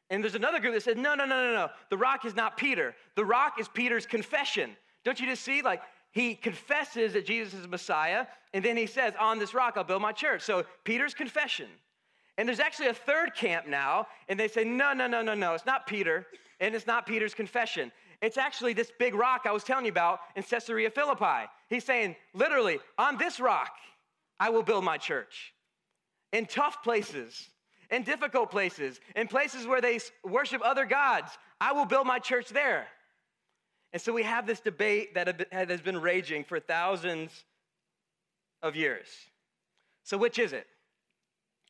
And 0.10 0.23
there's 0.23 0.36
another 0.36 0.60
group 0.60 0.73
that 0.73 0.82
said, 0.82 0.97
no, 0.97 1.13
no, 1.13 1.25
no, 1.25 1.36
no, 1.36 1.53
no. 1.53 1.69
The 1.91 1.97
rock 1.97 2.25
is 2.25 2.36
not 2.36 2.58
Peter. 2.58 2.95
The 3.15 3.25
rock 3.25 3.60
is 3.60 3.67
Peter's 3.67 4.08
confession. 4.08 4.75
Don't 5.03 5.19
you 5.19 5.27
just 5.27 5.43
see? 5.43 5.62
Like, 5.62 5.82
he 6.12 6.36
confesses 6.36 7.13
that 7.13 7.26
Jesus 7.26 7.54
is 7.54 7.67
Messiah, 7.67 8.26
and 8.54 8.65
then 8.65 8.78
he 8.78 8.86
says, 8.88 9.13
On 9.19 9.39
this 9.39 9.54
rock 9.54 9.74
I'll 9.78 9.84
build 9.84 10.02
my 10.02 10.12
church. 10.12 10.41
So, 10.41 10.65
Peter's 10.84 11.13
confession. 11.13 11.67
And 12.38 12.48
there's 12.48 12.60
actually 12.60 12.88
a 12.88 12.93
third 12.93 13.36
camp 13.36 13.67
now, 13.67 14.08
and 14.28 14.39
they 14.39 14.48
say, 14.48 14.63
No, 14.63 14.93
no, 14.93 15.08
no, 15.08 15.22
no, 15.22 15.34
no. 15.34 15.54
It's 15.54 15.65
not 15.65 15.86
Peter, 15.86 16.26
and 16.60 16.74
it's 16.74 16.88
not 16.88 17.06
Peter's 17.06 17.34
confession. 17.34 17.91
It's 18.22 18.38
actually 18.38 18.74
this 18.74 18.91
big 19.00 19.15
rock 19.15 19.41
I 19.45 19.52
was 19.52 19.63
telling 19.63 19.86
you 19.86 19.91
about 19.91 20.19
in 20.36 20.43
Caesarea 20.43 20.89
Philippi. 20.89 21.48
He's 21.69 21.86
saying, 21.86 22.15
literally, 22.34 22.80
on 22.98 23.17
this 23.17 23.39
rock, 23.39 23.72
I 24.39 24.50
will 24.50 24.63
build 24.63 24.84
my 24.84 24.98
church. 24.98 25.54
In 26.34 26.45
tough 26.45 26.84
places, 26.84 27.50
in 27.89 28.04
difficult 28.04 28.52
places, 28.52 29.00
in 29.15 29.28
places 29.28 29.65
where 29.65 29.82
they 29.82 30.00
worship 30.24 30.62
other 30.63 30.86
gods, 30.86 31.32
I 31.62 31.72
will 31.72 31.86
build 31.86 32.08
my 32.08 32.19
church 32.19 32.50
there. 32.50 32.88
And 33.91 34.02
so 34.02 34.13
we 34.13 34.23
have 34.23 34.45
this 34.45 34.60
debate 34.60 35.15
that 35.15 35.47
has 35.52 35.82
been 35.82 35.99
raging 35.99 36.43
for 36.43 36.60
thousands 36.60 37.32
of 38.62 38.75
years. 38.75 39.08
So, 40.04 40.17
which 40.17 40.38
is 40.38 40.54
it? 40.54 40.67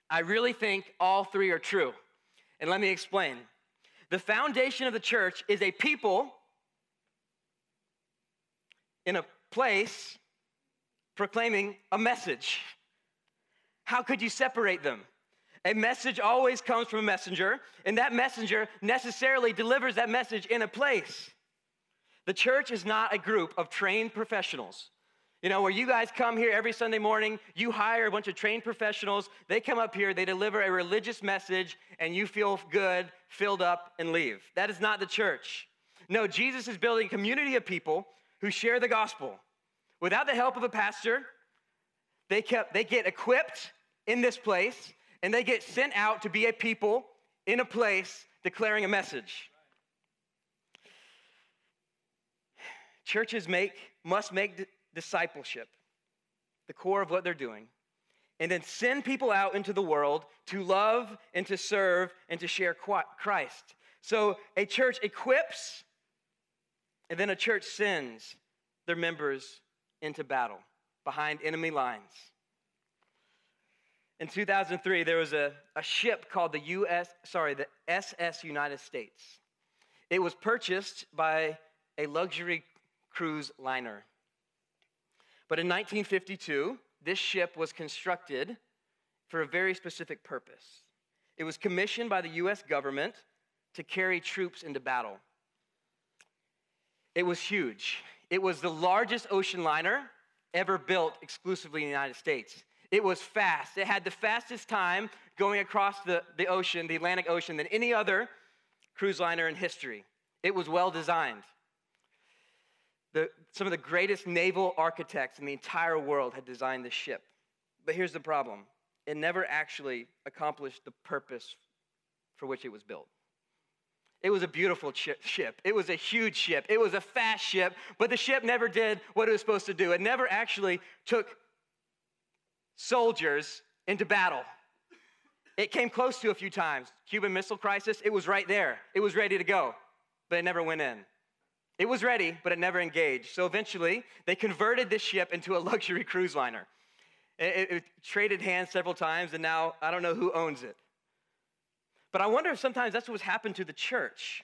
I 0.10 0.19
really 0.19 0.53
think 0.53 0.93
all 0.99 1.23
three 1.23 1.51
are 1.51 1.60
true. 1.60 1.93
And 2.60 2.69
let 2.69 2.82
me 2.82 2.89
explain. 2.89 3.38
The 4.10 4.19
foundation 4.19 4.88
of 4.88 4.93
the 4.93 4.99
church 4.99 5.43
is 5.47 5.62
a 5.62 5.71
people 5.71 6.34
in 9.05 9.15
a 9.15 9.25
place 9.51 10.17
proclaiming 11.15 11.75
a 11.91 11.97
message. 11.97 12.60
How 13.86 14.03
could 14.03 14.21
you 14.21 14.29
separate 14.29 14.84
them? 14.84 15.01
A 15.65 15.73
message 15.73 16.19
always 16.19 16.62
comes 16.62 16.88
from 16.88 16.99
a 16.99 17.03
messenger, 17.03 17.60
and 17.86 17.97
that 17.97 18.13
messenger 18.13 18.67
necessarily 18.82 19.51
delivers 19.51 19.95
that 19.95 20.10
message 20.10 20.45
in 20.45 20.62
a 20.62 20.67
place. 20.67 21.29
The 22.29 22.33
church 22.33 22.69
is 22.69 22.85
not 22.85 23.11
a 23.11 23.17
group 23.17 23.55
of 23.57 23.71
trained 23.71 24.13
professionals. 24.13 24.91
You 25.41 25.49
know, 25.49 25.63
where 25.63 25.71
you 25.71 25.87
guys 25.87 26.09
come 26.15 26.37
here 26.37 26.51
every 26.51 26.71
Sunday 26.71 26.99
morning, 26.99 27.39
you 27.55 27.71
hire 27.71 28.05
a 28.05 28.11
bunch 28.11 28.27
of 28.27 28.35
trained 28.35 28.63
professionals, 28.63 29.31
they 29.47 29.59
come 29.59 29.79
up 29.79 29.95
here, 29.95 30.13
they 30.13 30.25
deliver 30.25 30.61
a 30.61 30.69
religious 30.69 31.23
message, 31.23 31.75
and 31.97 32.15
you 32.15 32.27
feel 32.27 32.59
good, 32.69 33.11
filled 33.29 33.63
up, 33.63 33.93
and 33.97 34.11
leave. 34.11 34.43
That 34.55 34.69
is 34.69 34.79
not 34.79 34.99
the 34.99 35.07
church. 35.07 35.67
No, 36.07 36.27
Jesus 36.27 36.67
is 36.67 36.77
building 36.77 37.07
a 37.07 37.09
community 37.09 37.55
of 37.55 37.65
people 37.65 38.05
who 38.41 38.51
share 38.51 38.79
the 38.79 38.87
gospel. 38.87 39.33
Without 39.99 40.27
the 40.27 40.35
help 40.35 40.55
of 40.55 40.61
a 40.61 40.69
pastor, 40.69 41.23
they, 42.29 42.43
kept, 42.43 42.75
they 42.75 42.83
get 42.83 43.07
equipped 43.07 43.71
in 44.05 44.21
this 44.21 44.37
place 44.37 44.93
and 45.23 45.33
they 45.33 45.43
get 45.43 45.63
sent 45.63 45.93
out 45.95 46.21
to 46.21 46.29
be 46.29 46.45
a 46.45 46.53
people 46.53 47.07
in 47.47 47.59
a 47.59 47.65
place 47.65 48.27
declaring 48.43 48.85
a 48.85 48.87
message. 48.87 49.49
Churches 53.09 53.47
make, 53.47 53.73
must 54.03 54.31
make 54.31 54.67
discipleship 54.93 55.67
the 56.67 56.73
core 56.73 57.01
of 57.01 57.09
what 57.09 57.23
they're 57.23 57.33
doing, 57.33 57.65
and 58.39 58.51
then 58.51 58.61
send 58.61 59.03
people 59.03 59.31
out 59.31 59.55
into 59.55 59.73
the 59.73 59.81
world 59.81 60.25
to 60.45 60.61
love 60.61 61.17
and 61.33 61.47
to 61.47 61.57
serve 61.57 62.13
and 62.29 62.39
to 62.39 62.45
share 62.45 62.75
Christ. 62.75 63.73
So 64.01 64.37
a 64.55 64.63
church 64.63 64.99
equips, 65.01 65.83
and 67.09 67.19
then 67.19 67.31
a 67.31 67.35
church 67.35 67.63
sends 67.63 68.35
their 68.85 68.95
members 68.95 69.59
into 70.03 70.23
battle 70.23 70.59
behind 71.03 71.39
enemy 71.43 71.71
lines. 71.71 72.13
In 74.19 74.27
2003, 74.27 75.01
there 75.01 75.17
was 75.17 75.33
a, 75.33 75.53
a 75.75 75.81
ship 75.81 76.29
called 76.31 76.51
the 76.51 76.59
US, 76.59 77.09
sorry, 77.25 77.55
the 77.55 77.65
SS 77.87 78.43
United 78.43 78.79
States. 78.79 79.23
It 80.11 80.21
was 80.21 80.35
purchased 80.35 81.07
by 81.15 81.57
a 81.97 82.05
luxury 82.05 82.63
cruise 83.09 83.51
liner. 83.57 84.05
But 85.47 85.59
in 85.59 85.67
1952, 85.67 86.77
this 87.03 87.17
ship 87.17 87.57
was 87.57 87.73
constructed 87.73 88.57
for 89.27 89.41
a 89.41 89.47
very 89.47 89.73
specific 89.73 90.23
purpose. 90.23 90.83
It 91.37 91.43
was 91.43 91.57
commissioned 91.57 92.09
by 92.09 92.21
the 92.21 92.29
US 92.29 92.61
government 92.61 93.15
to 93.75 93.83
carry 93.83 94.19
troops 94.19 94.63
into 94.63 94.79
battle. 94.79 95.17
It 97.15 97.23
was 97.23 97.39
huge. 97.39 98.03
It 98.29 98.41
was 98.41 98.61
the 98.61 98.69
largest 98.69 99.27
ocean 99.31 99.63
liner 99.63 100.09
ever 100.53 100.77
built 100.77 101.15
exclusively 101.21 101.81
in 101.81 101.87
the 101.87 101.91
United 101.91 102.15
States. 102.15 102.63
It 102.91 103.03
was 103.03 103.21
fast. 103.21 103.77
It 103.77 103.87
had 103.87 104.03
the 104.03 104.11
fastest 104.11 104.67
time 104.67 105.09
going 105.37 105.59
across 105.59 106.01
the, 106.01 106.23
the 106.37 106.47
ocean, 106.47 106.87
the 106.87 106.95
Atlantic 106.95 107.29
Ocean, 107.29 107.55
than 107.57 107.67
any 107.67 107.93
other 107.93 108.29
cruise 108.95 109.19
liner 109.19 109.47
in 109.47 109.55
history. 109.55 110.03
It 110.43 110.53
was 110.53 110.67
well 110.67 110.91
designed. 110.91 111.43
The, 113.13 113.29
some 113.51 113.65
of 113.65 113.71
the 113.71 113.77
greatest 113.77 114.27
naval 114.27 114.73
architects 114.77 115.39
in 115.39 115.45
the 115.45 115.53
entire 115.53 115.97
world 115.97 116.33
had 116.33 116.45
designed 116.45 116.85
this 116.85 116.93
ship. 116.93 117.23
But 117.85 117.95
here's 117.95 118.13
the 118.13 118.19
problem 118.19 118.65
it 119.07 119.17
never 119.17 119.45
actually 119.45 120.07
accomplished 120.25 120.85
the 120.85 120.91
purpose 121.03 121.55
for 122.35 122.45
which 122.45 122.65
it 122.65 122.71
was 122.71 122.83
built. 122.83 123.07
It 124.21 124.29
was 124.29 124.43
a 124.43 124.47
beautiful 124.47 124.91
ship. 124.93 125.61
It 125.63 125.73
was 125.73 125.89
a 125.89 125.95
huge 125.95 126.35
ship. 126.35 126.65
It 126.69 126.79
was 126.79 126.93
a 126.93 127.01
fast 127.01 127.43
ship, 127.43 127.73
but 127.97 128.09
the 128.09 128.17
ship 128.17 128.43
never 128.43 128.67
did 128.67 128.99
what 129.13 129.29
it 129.29 129.31
was 129.31 129.39
supposed 129.39 129.65
to 129.67 129.73
do. 129.73 129.93
It 129.93 130.01
never 130.01 130.29
actually 130.29 130.81
took 131.05 131.27
soldiers 132.75 133.61
into 133.87 134.05
battle. 134.05 134.41
It 135.57 135.71
came 135.71 135.89
close 135.89 136.19
to 136.19 136.31
a 136.31 136.33
few 136.33 136.49
times. 136.49 136.89
Cuban 137.09 137.33
Missile 137.33 137.57
Crisis, 137.57 138.01
it 138.03 138.11
was 138.11 138.27
right 138.27 138.47
there. 138.47 138.79
It 138.93 138.99
was 138.99 139.15
ready 139.15 139.37
to 139.37 139.43
go, 139.43 139.73
but 140.29 140.39
it 140.39 140.43
never 140.43 140.61
went 140.61 140.81
in. 140.81 140.99
It 141.79 141.87
was 141.87 142.03
ready, 142.03 142.37
but 142.43 142.51
it 142.51 142.59
never 142.59 142.81
engaged. 142.81 143.33
So 143.33 143.45
eventually, 143.45 144.03
they 144.25 144.35
converted 144.35 144.89
this 144.89 145.01
ship 145.01 145.33
into 145.33 145.55
a 145.55 145.59
luxury 145.71 146.03
cruise 146.03 146.35
liner. 146.35 146.67
It, 147.39 147.55
it, 147.55 147.71
it 147.71 147.83
traded 148.03 148.41
hands 148.41 148.69
several 148.69 148.93
times, 148.93 149.33
and 149.33 149.41
now 149.41 149.73
I 149.81 149.89
don't 149.89 150.03
know 150.03 150.13
who 150.13 150.33
owns 150.33 150.61
it. 150.61 150.75
But 152.11 152.21
I 152.21 152.27
wonder 152.27 152.49
if 152.49 152.59
sometimes 152.59 152.91
that's 152.91 153.07
what's 153.07 153.23
happened 153.23 153.55
to 153.55 153.63
the 153.63 153.73
church. 153.73 154.43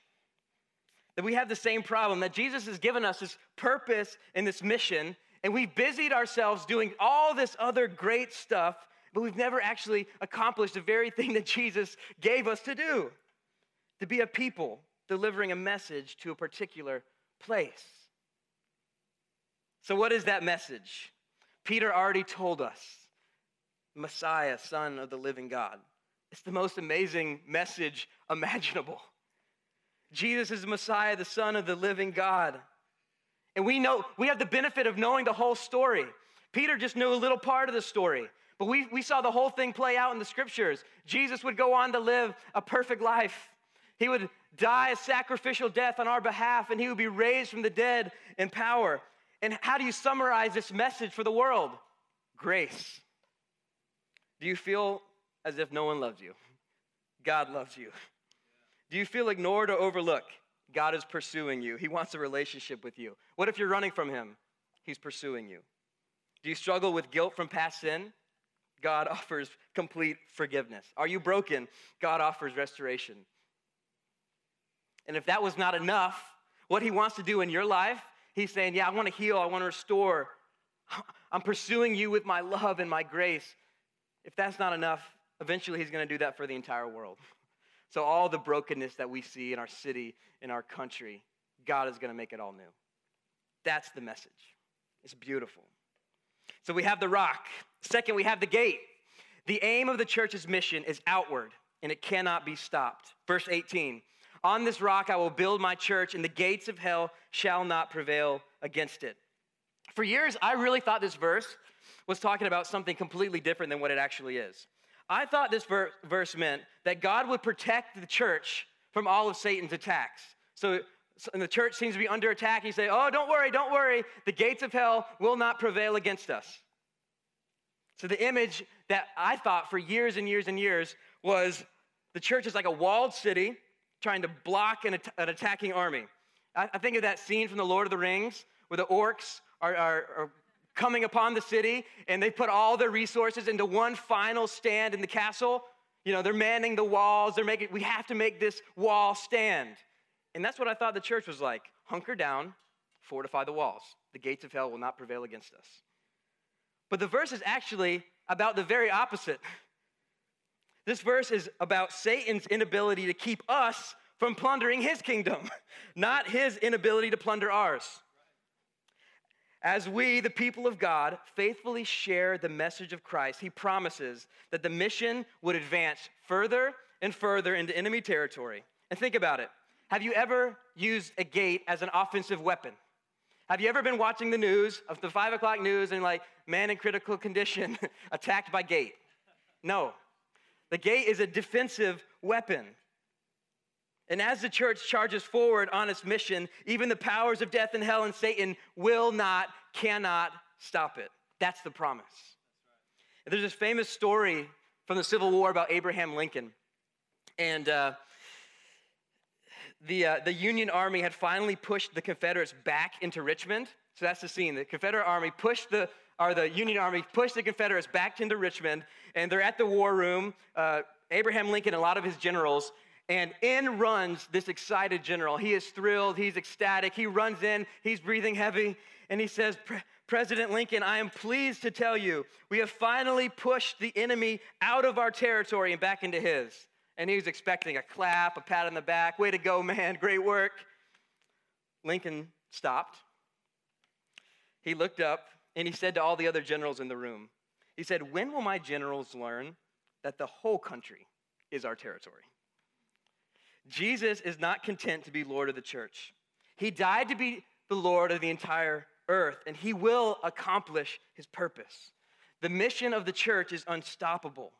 That 1.17 1.25
we 1.25 1.33
have 1.33 1.49
the 1.49 1.55
same 1.55 1.83
problem, 1.83 2.21
that 2.21 2.31
Jesus 2.31 2.65
has 2.67 2.79
given 2.79 3.03
us 3.03 3.19
this 3.19 3.37
purpose 3.57 4.17
and 4.33 4.47
this 4.47 4.63
mission, 4.63 5.15
and 5.43 5.53
we've 5.53 5.73
busied 5.75 6.13
ourselves 6.13 6.65
doing 6.65 6.93
all 6.99 7.33
this 7.33 7.55
other 7.59 7.87
great 7.87 8.31
stuff, 8.33 8.77
but 9.13 9.21
we've 9.21 9.35
never 9.35 9.61
actually 9.61 10.07
accomplished 10.21 10.75
the 10.75 10.81
very 10.81 11.09
thing 11.09 11.33
that 11.33 11.45
Jesus 11.45 11.97
gave 12.21 12.47
us 12.47 12.61
to 12.61 12.75
do 12.75 13.11
to 13.99 14.07
be 14.07 14.21
a 14.21 14.27
people 14.27 14.79
delivering 15.07 15.51
a 15.51 15.55
message 15.55 16.17
to 16.17 16.31
a 16.31 16.35
particular 16.35 17.03
place. 17.39 17.83
So, 19.81 19.95
what 19.95 20.11
is 20.11 20.23
that 20.25 20.43
message? 20.43 21.13
Peter 21.63 21.93
already 21.93 22.23
told 22.23 22.61
us 22.61 22.79
Messiah, 23.95 24.57
Son 24.57 24.99
of 24.99 25.09
the 25.09 25.17
living 25.17 25.47
God. 25.47 25.79
It's 26.31 26.41
the 26.41 26.51
most 26.51 26.77
amazing 26.77 27.41
message 27.47 28.09
imaginable. 28.29 29.01
Jesus 30.11 30.51
is 30.51 30.65
Messiah, 30.65 31.15
the 31.15 31.25
Son 31.25 31.55
of 31.55 31.65
the 31.65 31.75
living 31.75 32.11
God. 32.11 32.59
And 33.55 33.65
we 33.65 33.79
know, 33.79 34.05
we 34.17 34.27
have 34.27 34.39
the 34.39 34.45
benefit 34.45 34.87
of 34.87 34.97
knowing 34.97 35.25
the 35.25 35.33
whole 35.33 35.55
story. 35.55 36.05
Peter 36.51 36.77
just 36.77 36.95
knew 36.95 37.13
a 37.13 37.15
little 37.15 37.37
part 37.37 37.69
of 37.69 37.75
the 37.75 37.81
story, 37.81 38.29
but 38.59 38.65
we, 38.65 38.87
we 38.91 39.01
saw 39.01 39.21
the 39.21 39.31
whole 39.31 39.49
thing 39.49 39.73
play 39.73 39.97
out 39.97 40.13
in 40.13 40.19
the 40.19 40.25
scriptures. 40.25 40.83
Jesus 41.05 41.43
would 41.43 41.57
go 41.57 41.73
on 41.73 41.91
to 41.93 41.99
live 41.99 42.33
a 42.53 42.61
perfect 42.61 43.01
life. 43.01 43.49
He 43.97 44.09
would 44.09 44.29
die 44.57 44.89
a 44.89 44.95
sacrificial 44.95 45.69
death 45.69 45.99
on 45.99 46.07
our 46.07 46.21
behalf, 46.21 46.69
and 46.69 46.79
he 46.79 46.87
would 46.87 46.97
be 46.97 47.07
raised 47.07 47.51
from 47.51 47.61
the 47.61 47.69
dead 47.69 48.11
in 48.37 48.49
power. 48.49 49.01
And 49.41 49.57
how 49.61 49.77
do 49.77 49.83
you 49.83 49.91
summarize 49.91 50.53
this 50.53 50.71
message 50.71 51.11
for 51.11 51.23
the 51.23 51.31
world? 51.31 51.71
Grace. 52.37 52.99
Do 54.39 54.47
you 54.47 54.55
feel 54.55 55.01
as 55.45 55.59
if 55.59 55.71
no 55.71 55.85
one 55.85 55.99
loves 55.99 56.19
you. 56.19 56.33
God 57.23 57.51
loves 57.51 57.77
you. 57.77 57.91
Do 58.89 58.97
you 58.97 59.05
feel 59.05 59.29
ignored 59.29 59.69
or 59.69 59.79
overlooked? 59.79 60.31
God 60.73 60.95
is 60.95 61.05
pursuing 61.05 61.61
you. 61.61 61.77
He 61.77 61.87
wants 61.87 62.15
a 62.15 62.19
relationship 62.19 62.83
with 62.83 62.99
you. 62.99 63.15
What 63.35 63.47
if 63.47 63.57
you're 63.57 63.69
running 63.69 63.91
from 63.91 64.09
Him? 64.09 64.35
He's 64.83 64.97
pursuing 64.97 65.47
you. 65.47 65.59
Do 66.43 66.49
you 66.49 66.55
struggle 66.55 66.91
with 66.91 67.11
guilt 67.11 67.35
from 67.35 67.47
past 67.47 67.81
sin? 67.81 68.11
God 68.81 69.07
offers 69.11 69.49
complete 69.73 70.17
forgiveness. 70.33 70.85
Are 70.97 71.07
you 71.07 71.19
broken? 71.19 71.67
God 72.01 72.21
offers 72.21 72.57
restoration. 72.57 73.15
And 75.07 75.15
if 75.15 75.25
that 75.25 75.41
was 75.41 75.57
not 75.57 75.75
enough, 75.75 76.21
what 76.67 76.81
He 76.81 76.91
wants 76.91 77.15
to 77.17 77.23
do 77.23 77.41
in 77.41 77.49
your 77.49 77.65
life, 77.65 78.01
He's 78.33 78.51
saying, 78.51 78.75
Yeah, 78.75 78.87
I 78.87 78.91
want 78.91 79.07
to 79.07 79.13
heal, 79.13 79.37
I 79.37 79.45
want 79.45 79.61
to 79.61 79.67
restore. 79.67 80.29
I'm 81.31 81.41
pursuing 81.41 81.95
you 81.95 82.11
with 82.11 82.25
my 82.25 82.41
love 82.41 82.79
and 82.79 82.89
my 82.89 83.03
grace. 83.03 83.45
If 84.23 84.35
that's 84.35 84.59
not 84.59 84.73
enough, 84.73 85.01
Eventually, 85.41 85.79
he's 85.79 85.91
going 85.91 86.07
to 86.07 86.13
do 86.13 86.17
that 86.19 86.37
for 86.37 86.47
the 86.47 86.55
entire 86.55 86.87
world. 86.87 87.17
So, 87.89 88.03
all 88.03 88.29
the 88.29 88.37
brokenness 88.37 88.95
that 88.95 89.09
we 89.09 89.21
see 89.21 89.53
in 89.53 89.59
our 89.59 89.67
city, 89.67 90.15
in 90.41 90.49
our 90.49 90.61
country, 90.61 91.23
God 91.65 91.89
is 91.89 91.97
going 91.97 92.09
to 92.09 92.15
make 92.15 92.31
it 92.31 92.39
all 92.39 92.53
new. 92.53 92.63
That's 93.63 93.89
the 93.91 94.01
message. 94.01 94.55
It's 95.03 95.13
beautiful. 95.13 95.63
So, 96.63 96.73
we 96.73 96.83
have 96.83 96.99
the 96.99 97.09
rock. 97.09 97.45
Second, 97.81 98.15
we 98.15 98.23
have 98.23 98.39
the 98.39 98.47
gate. 98.47 98.79
The 99.45 99.61
aim 99.61 99.89
of 99.89 99.97
the 99.97 100.05
church's 100.05 100.47
mission 100.47 100.83
is 100.85 101.01
outward, 101.05 101.51
and 101.83 101.91
it 101.91 102.01
cannot 102.01 102.45
be 102.45 102.55
stopped. 102.55 103.13
Verse 103.27 103.47
18 103.49 104.01
On 104.43 104.63
this 104.63 104.81
rock 104.81 105.09
I 105.09 105.15
will 105.15 105.29
build 105.29 105.61
my 105.61 105.75
church, 105.75 106.15
and 106.15 106.23
the 106.23 106.29
gates 106.29 106.67
of 106.67 106.77
hell 106.77 107.11
shall 107.31 107.63
not 107.63 107.89
prevail 107.89 108.41
against 108.61 109.03
it. 109.03 109.17
For 109.95 110.03
years, 110.03 110.35
I 110.41 110.53
really 110.53 110.79
thought 110.79 111.01
this 111.01 111.15
verse 111.15 111.47
was 112.07 112.19
talking 112.19 112.47
about 112.47 112.67
something 112.67 112.95
completely 112.95 113.39
different 113.39 113.69
than 113.69 113.79
what 113.79 113.91
it 113.91 113.97
actually 113.97 114.37
is. 114.37 114.67
I 115.09 115.25
thought 115.25 115.51
this 115.51 115.63
ver- 115.65 115.91
verse 116.03 116.35
meant 116.35 116.63
that 116.83 117.01
God 117.01 117.29
would 117.29 117.43
protect 117.43 117.99
the 117.99 118.07
church 118.07 118.67
from 118.91 119.07
all 119.07 119.29
of 119.29 119.35
Satan's 119.35 119.73
attacks. 119.73 120.21
So, 120.55 120.79
and 121.33 121.41
the 121.41 121.47
church 121.47 121.75
seems 121.75 121.93
to 121.93 121.99
be 121.99 122.07
under 122.07 122.31
attack. 122.31 122.63
You 122.65 122.71
say, 122.71 122.89
Oh, 122.89 123.09
don't 123.11 123.29
worry, 123.29 123.51
don't 123.51 123.71
worry. 123.71 124.03
The 124.25 124.31
gates 124.31 124.63
of 124.63 124.71
hell 124.71 125.07
will 125.19 125.37
not 125.37 125.59
prevail 125.59 125.95
against 125.95 126.29
us. 126.29 126.59
So, 127.97 128.07
the 128.07 128.21
image 128.23 128.63
that 128.89 129.05
I 129.17 129.37
thought 129.37 129.69
for 129.69 129.77
years 129.77 130.17
and 130.17 130.27
years 130.27 130.47
and 130.47 130.59
years 130.59 130.95
was 131.23 131.63
the 132.13 132.19
church 132.19 132.47
is 132.47 132.55
like 132.55 132.65
a 132.65 132.71
walled 132.71 133.13
city 133.13 133.55
trying 134.05 134.21
to 134.21 134.29
block 134.43 134.85
an, 134.85 134.95
an 135.17 135.29
attacking 135.29 135.73
army. 135.73 136.03
I, 136.55 136.69
I, 136.71 136.77
think 136.77 136.95
of 136.95 137.01
that 137.01 137.17
scene 137.17 137.47
from 137.47 137.57
The 137.57 137.65
Lord 137.65 137.87
of 137.87 137.89
the 137.89 137.97
Rings 137.97 138.45
where 138.67 138.75
the 138.77 138.85
orcs 138.85 139.41
are, 139.61 139.75
are, 139.75 140.05
are 140.15 140.31
coming 140.75 141.05
upon 141.05 141.33
the 141.33 141.41
city, 141.41 141.83
and 142.07 142.21
they 142.21 142.29
put 142.29 142.47
all 142.47 142.77
their 142.77 142.91
resources 142.91 143.47
into 143.47 143.65
one 143.65 143.95
final 143.95 144.45
stand 144.45 144.93
in 144.93 145.01
the 145.01 145.07
castle. 145.07 145.63
You 146.03 146.13
know, 146.13 146.21
they're 146.21 146.33
manning 146.33 146.75
the 146.75 146.83
walls. 146.83 147.33
They're 147.33 147.43
making, 147.43 147.69
we 147.71 147.81
have 147.81 148.05
to 148.05 148.13
make 148.13 148.39
this 148.39 148.61
wall 148.75 149.15
stand. 149.15 149.69
And 150.35 150.45
that's 150.45 150.59
what 150.59 150.67
I 150.67 150.75
thought 150.75 150.93
the 150.93 150.99
church 150.99 151.25
was 151.25 151.41
like 151.41 151.63
hunker 151.85 152.13
down, 152.13 152.53
fortify 153.01 153.43
the 153.43 153.53
walls. 153.53 153.81
The 154.13 154.19
gates 154.19 154.43
of 154.43 154.51
hell 154.51 154.69
will 154.69 154.77
not 154.77 154.99
prevail 154.99 155.23
against 155.23 155.51
us. 155.55 155.65
But 156.91 156.99
the 156.99 157.07
verse 157.07 157.31
is 157.31 157.41
actually 157.43 158.03
about 158.29 158.55
the 158.55 158.63
very 158.63 158.91
opposite. 158.91 159.39
This 160.85 161.01
verse 161.01 161.31
is 161.31 161.49
about 161.59 161.91
Satan's 161.91 162.45
inability 162.47 163.07
to 163.07 163.13
keep 163.13 163.41
us 163.49 163.95
from 164.17 164.35
plundering 164.35 164.81
his 164.81 165.01
kingdom, 165.01 165.49
not 165.95 166.29
his 166.29 166.57
inability 166.57 167.09
to 167.09 167.17
plunder 167.17 167.51
ours. 167.51 168.01
As 169.61 169.89
we, 169.89 170.19
the 170.19 170.29
people 170.29 170.67
of 170.67 170.77
God, 170.77 171.17
faithfully 171.35 171.83
share 171.83 172.37
the 172.37 172.49
message 172.49 172.93
of 172.93 173.03
Christ, 173.03 173.39
he 173.39 173.49
promises 173.49 174.27
that 174.51 174.61
the 174.61 174.69
mission 174.69 175.25
would 175.41 175.55
advance 175.55 175.99
further 176.27 176.73
and 177.01 177.13
further 177.13 177.55
into 177.55 177.75
enemy 177.75 177.99
territory. 177.99 178.63
And 178.91 178.99
think 178.99 179.15
about 179.15 179.39
it. 179.39 179.49
Have 179.87 180.03
you 180.03 180.13
ever 180.13 180.55
used 180.75 181.13
a 181.17 181.23
gate 181.23 181.63
as 181.67 181.81
an 181.81 181.89
offensive 181.95 182.41
weapon? 182.41 182.73
Have 183.49 183.59
you 183.59 183.67
ever 183.69 183.81
been 183.81 183.97
watching 183.97 184.29
the 184.29 184.37
news 184.37 184.81
of 184.87 185.01
the 185.01 185.09
five 185.09 185.33
o'clock 185.33 185.59
news 185.61 185.91
and 185.91 186.03
like 186.03 186.21
man 186.45 186.69
in 186.69 186.77
critical 186.77 187.17
condition 187.17 187.77
attacked 188.11 188.51
by 188.51 188.61
gate? 188.61 188.93
No. 189.63 189.93
The 190.75 190.79
gate 190.79 191.07
is 191.07 191.21
a 191.21 191.25
defensive 191.25 192.03
weapon. 192.21 192.65
And 194.09 194.21
as 194.21 194.41
the 194.41 194.49
church 194.49 194.85
charges 194.89 195.23
forward 195.23 195.69
on 195.71 195.89
its 195.89 196.03
mission, 196.03 196.49
even 196.65 196.89
the 196.89 196.97
powers 196.97 197.41
of 197.41 197.49
death 197.49 197.75
and 197.75 197.81
hell 197.81 198.03
and 198.03 198.13
Satan 198.13 198.57
will 198.75 199.13
not, 199.13 199.47
cannot 199.71 200.33
stop 200.57 200.97
it. 200.97 201.11
That's 201.39 201.61
the 201.61 201.71
promise. 201.71 202.03
There's 203.25 203.41
this 203.41 203.53
famous 203.53 203.87
story 203.87 204.49
from 204.85 204.97
the 204.97 205.03
Civil 205.05 205.31
War 205.31 205.49
about 205.49 205.71
Abraham 205.71 206.13
Lincoln. 206.13 206.51
And 207.39 207.69
uh, 207.69 207.93
the, 209.87 210.05
uh, 210.05 210.19
the 210.25 210.33
Union 210.33 210.69
Army 210.69 210.99
had 210.99 211.13
finally 211.13 211.55
pushed 211.55 211.95
the 211.95 212.01
Confederates 212.01 212.53
back 212.65 212.95
into 212.99 213.21
Richmond. 213.21 213.67
So 213.97 214.03
that's 214.03 214.19
the 214.19 214.27
scene. 214.27 214.55
The 214.55 214.65
Confederate 214.65 215.05
Army 215.05 215.31
pushed 215.31 215.69
the, 215.69 215.87
or 216.19 216.33
the 216.33 216.49
Union 216.49 216.77
Army 216.77 217.03
pushed 217.13 217.35
the 217.35 217.43
Confederates 217.43 217.87
back 217.87 218.21
into 218.21 218.37
Richmond, 218.37 218.83
and 219.15 219.31
they're 219.31 219.41
at 219.41 219.57
the 219.57 219.65
war 219.65 219.95
room. 219.95 220.33
Uh, 220.55 220.81
Abraham 221.11 221.51
Lincoln 221.51 221.73
and 221.73 221.79
a 221.79 221.81
lot 221.81 221.97
of 221.97 222.03
his 222.03 222.15
generals 222.17 222.71
and 223.09 223.31
in 223.41 223.77
runs 223.77 224.27
this 224.31 224.47
excited 224.47 225.03
general. 225.03 225.37
He 225.37 225.53
is 225.53 225.67
thrilled, 225.67 226.17
he's 226.17 226.37
ecstatic. 226.37 226.93
He 226.93 227.05
runs 227.05 227.43
in, 227.43 227.67
he's 227.83 227.99
breathing 227.99 228.35
heavy, 228.35 228.75
and 229.09 229.21
he 229.21 229.27
says, 229.27 229.57
President 230.07 230.51
Lincoln, 230.51 230.83
I 230.83 230.97
am 230.99 231.09
pleased 231.09 231.61
to 231.63 231.71
tell 231.71 231.97
you, 231.97 232.25
we 232.49 232.59
have 232.59 232.69
finally 232.69 233.29
pushed 233.29 233.79
the 233.79 233.93
enemy 233.95 234.39
out 234.61 234.85
of 234.85 234.97
our 234.97 235.11
territory 235.11 235.71
and 235.71 235.81
back 235.81 236.03
into 236.03 236.19
his. 236.19 236.53
And 236.97 237.09
he 237.09 237.15
was 237.15 237.27
expecting 237.27 237.77
a 237.77 237.81
clap, 237.81 238.37
a 238.37 238.41
pat 238.41 238.67
on 238.67 238.73
the 238.73 238.81
back. 238.81 239.19
Way 239.19 239.31
to 239.31 239.37
go, 239.37 239.61
man, 239.61 239.97
great 239.99 240.23
work. 240.23 240.53
Lincoln 241.83 242.29
stopped. 242.51 242.97
He 244.61 244.73
looked 244.73 244.99
up 244.99 245.25
and 245.55 245.67
he 245.67 245.73
said 245.73 245.95
to 245.95 246.03
all 246.03 246.15
the 246.15 246.27
other 246.27 246.41
generals 246.41 246.79
in 246.79 246.87
the 246.87 246.97
room, 246.97 247.29
He 247.77 247.83
said, 247.83 248.11
When 248.11 248.31
will 248.31 248.41
my 248.41 248.59
generals 248.59 249.15
learn 249.15 249.55
that 250.03 250.17
the 250.17 250.25
whole 250.25 250.57
country 250.57 251.07
is 251.51 251.65
our 251.65 251.75
territory? 251.75 252.23
Jesus 253.67 254.21
is 254.21 254.39
not 254.39 254.63
content 254.63 255.05
to 255.05 255.11
be 255.11 255.23
Lord 255.23 255.49
of 255.49 255.55
the 255.55 255.61
church. 255.61 256.13
He 256.57 256.71
died 256.71 257.09
to 257.09 257.15
be 257.15 257.43
the 257.69 257.75
Lord 257.75 258.11
of 258.11 258.21
the 258.21 258.29
entire 258.29 258.85
earth, 259.09 259.37
and 259.47 259.55
he 259.55 259.73
will 259.73 260.17
accomplish 260.23 260.99
his 261.13 261.25
purpose. 261.25 261.91
The 262.41 262.49
mission 262.49 262.93
of 262.93 263.05
the 263.05 263.11
church 263.11 263.51
is 263.51 263.63
unstoppable. 263.67 264.51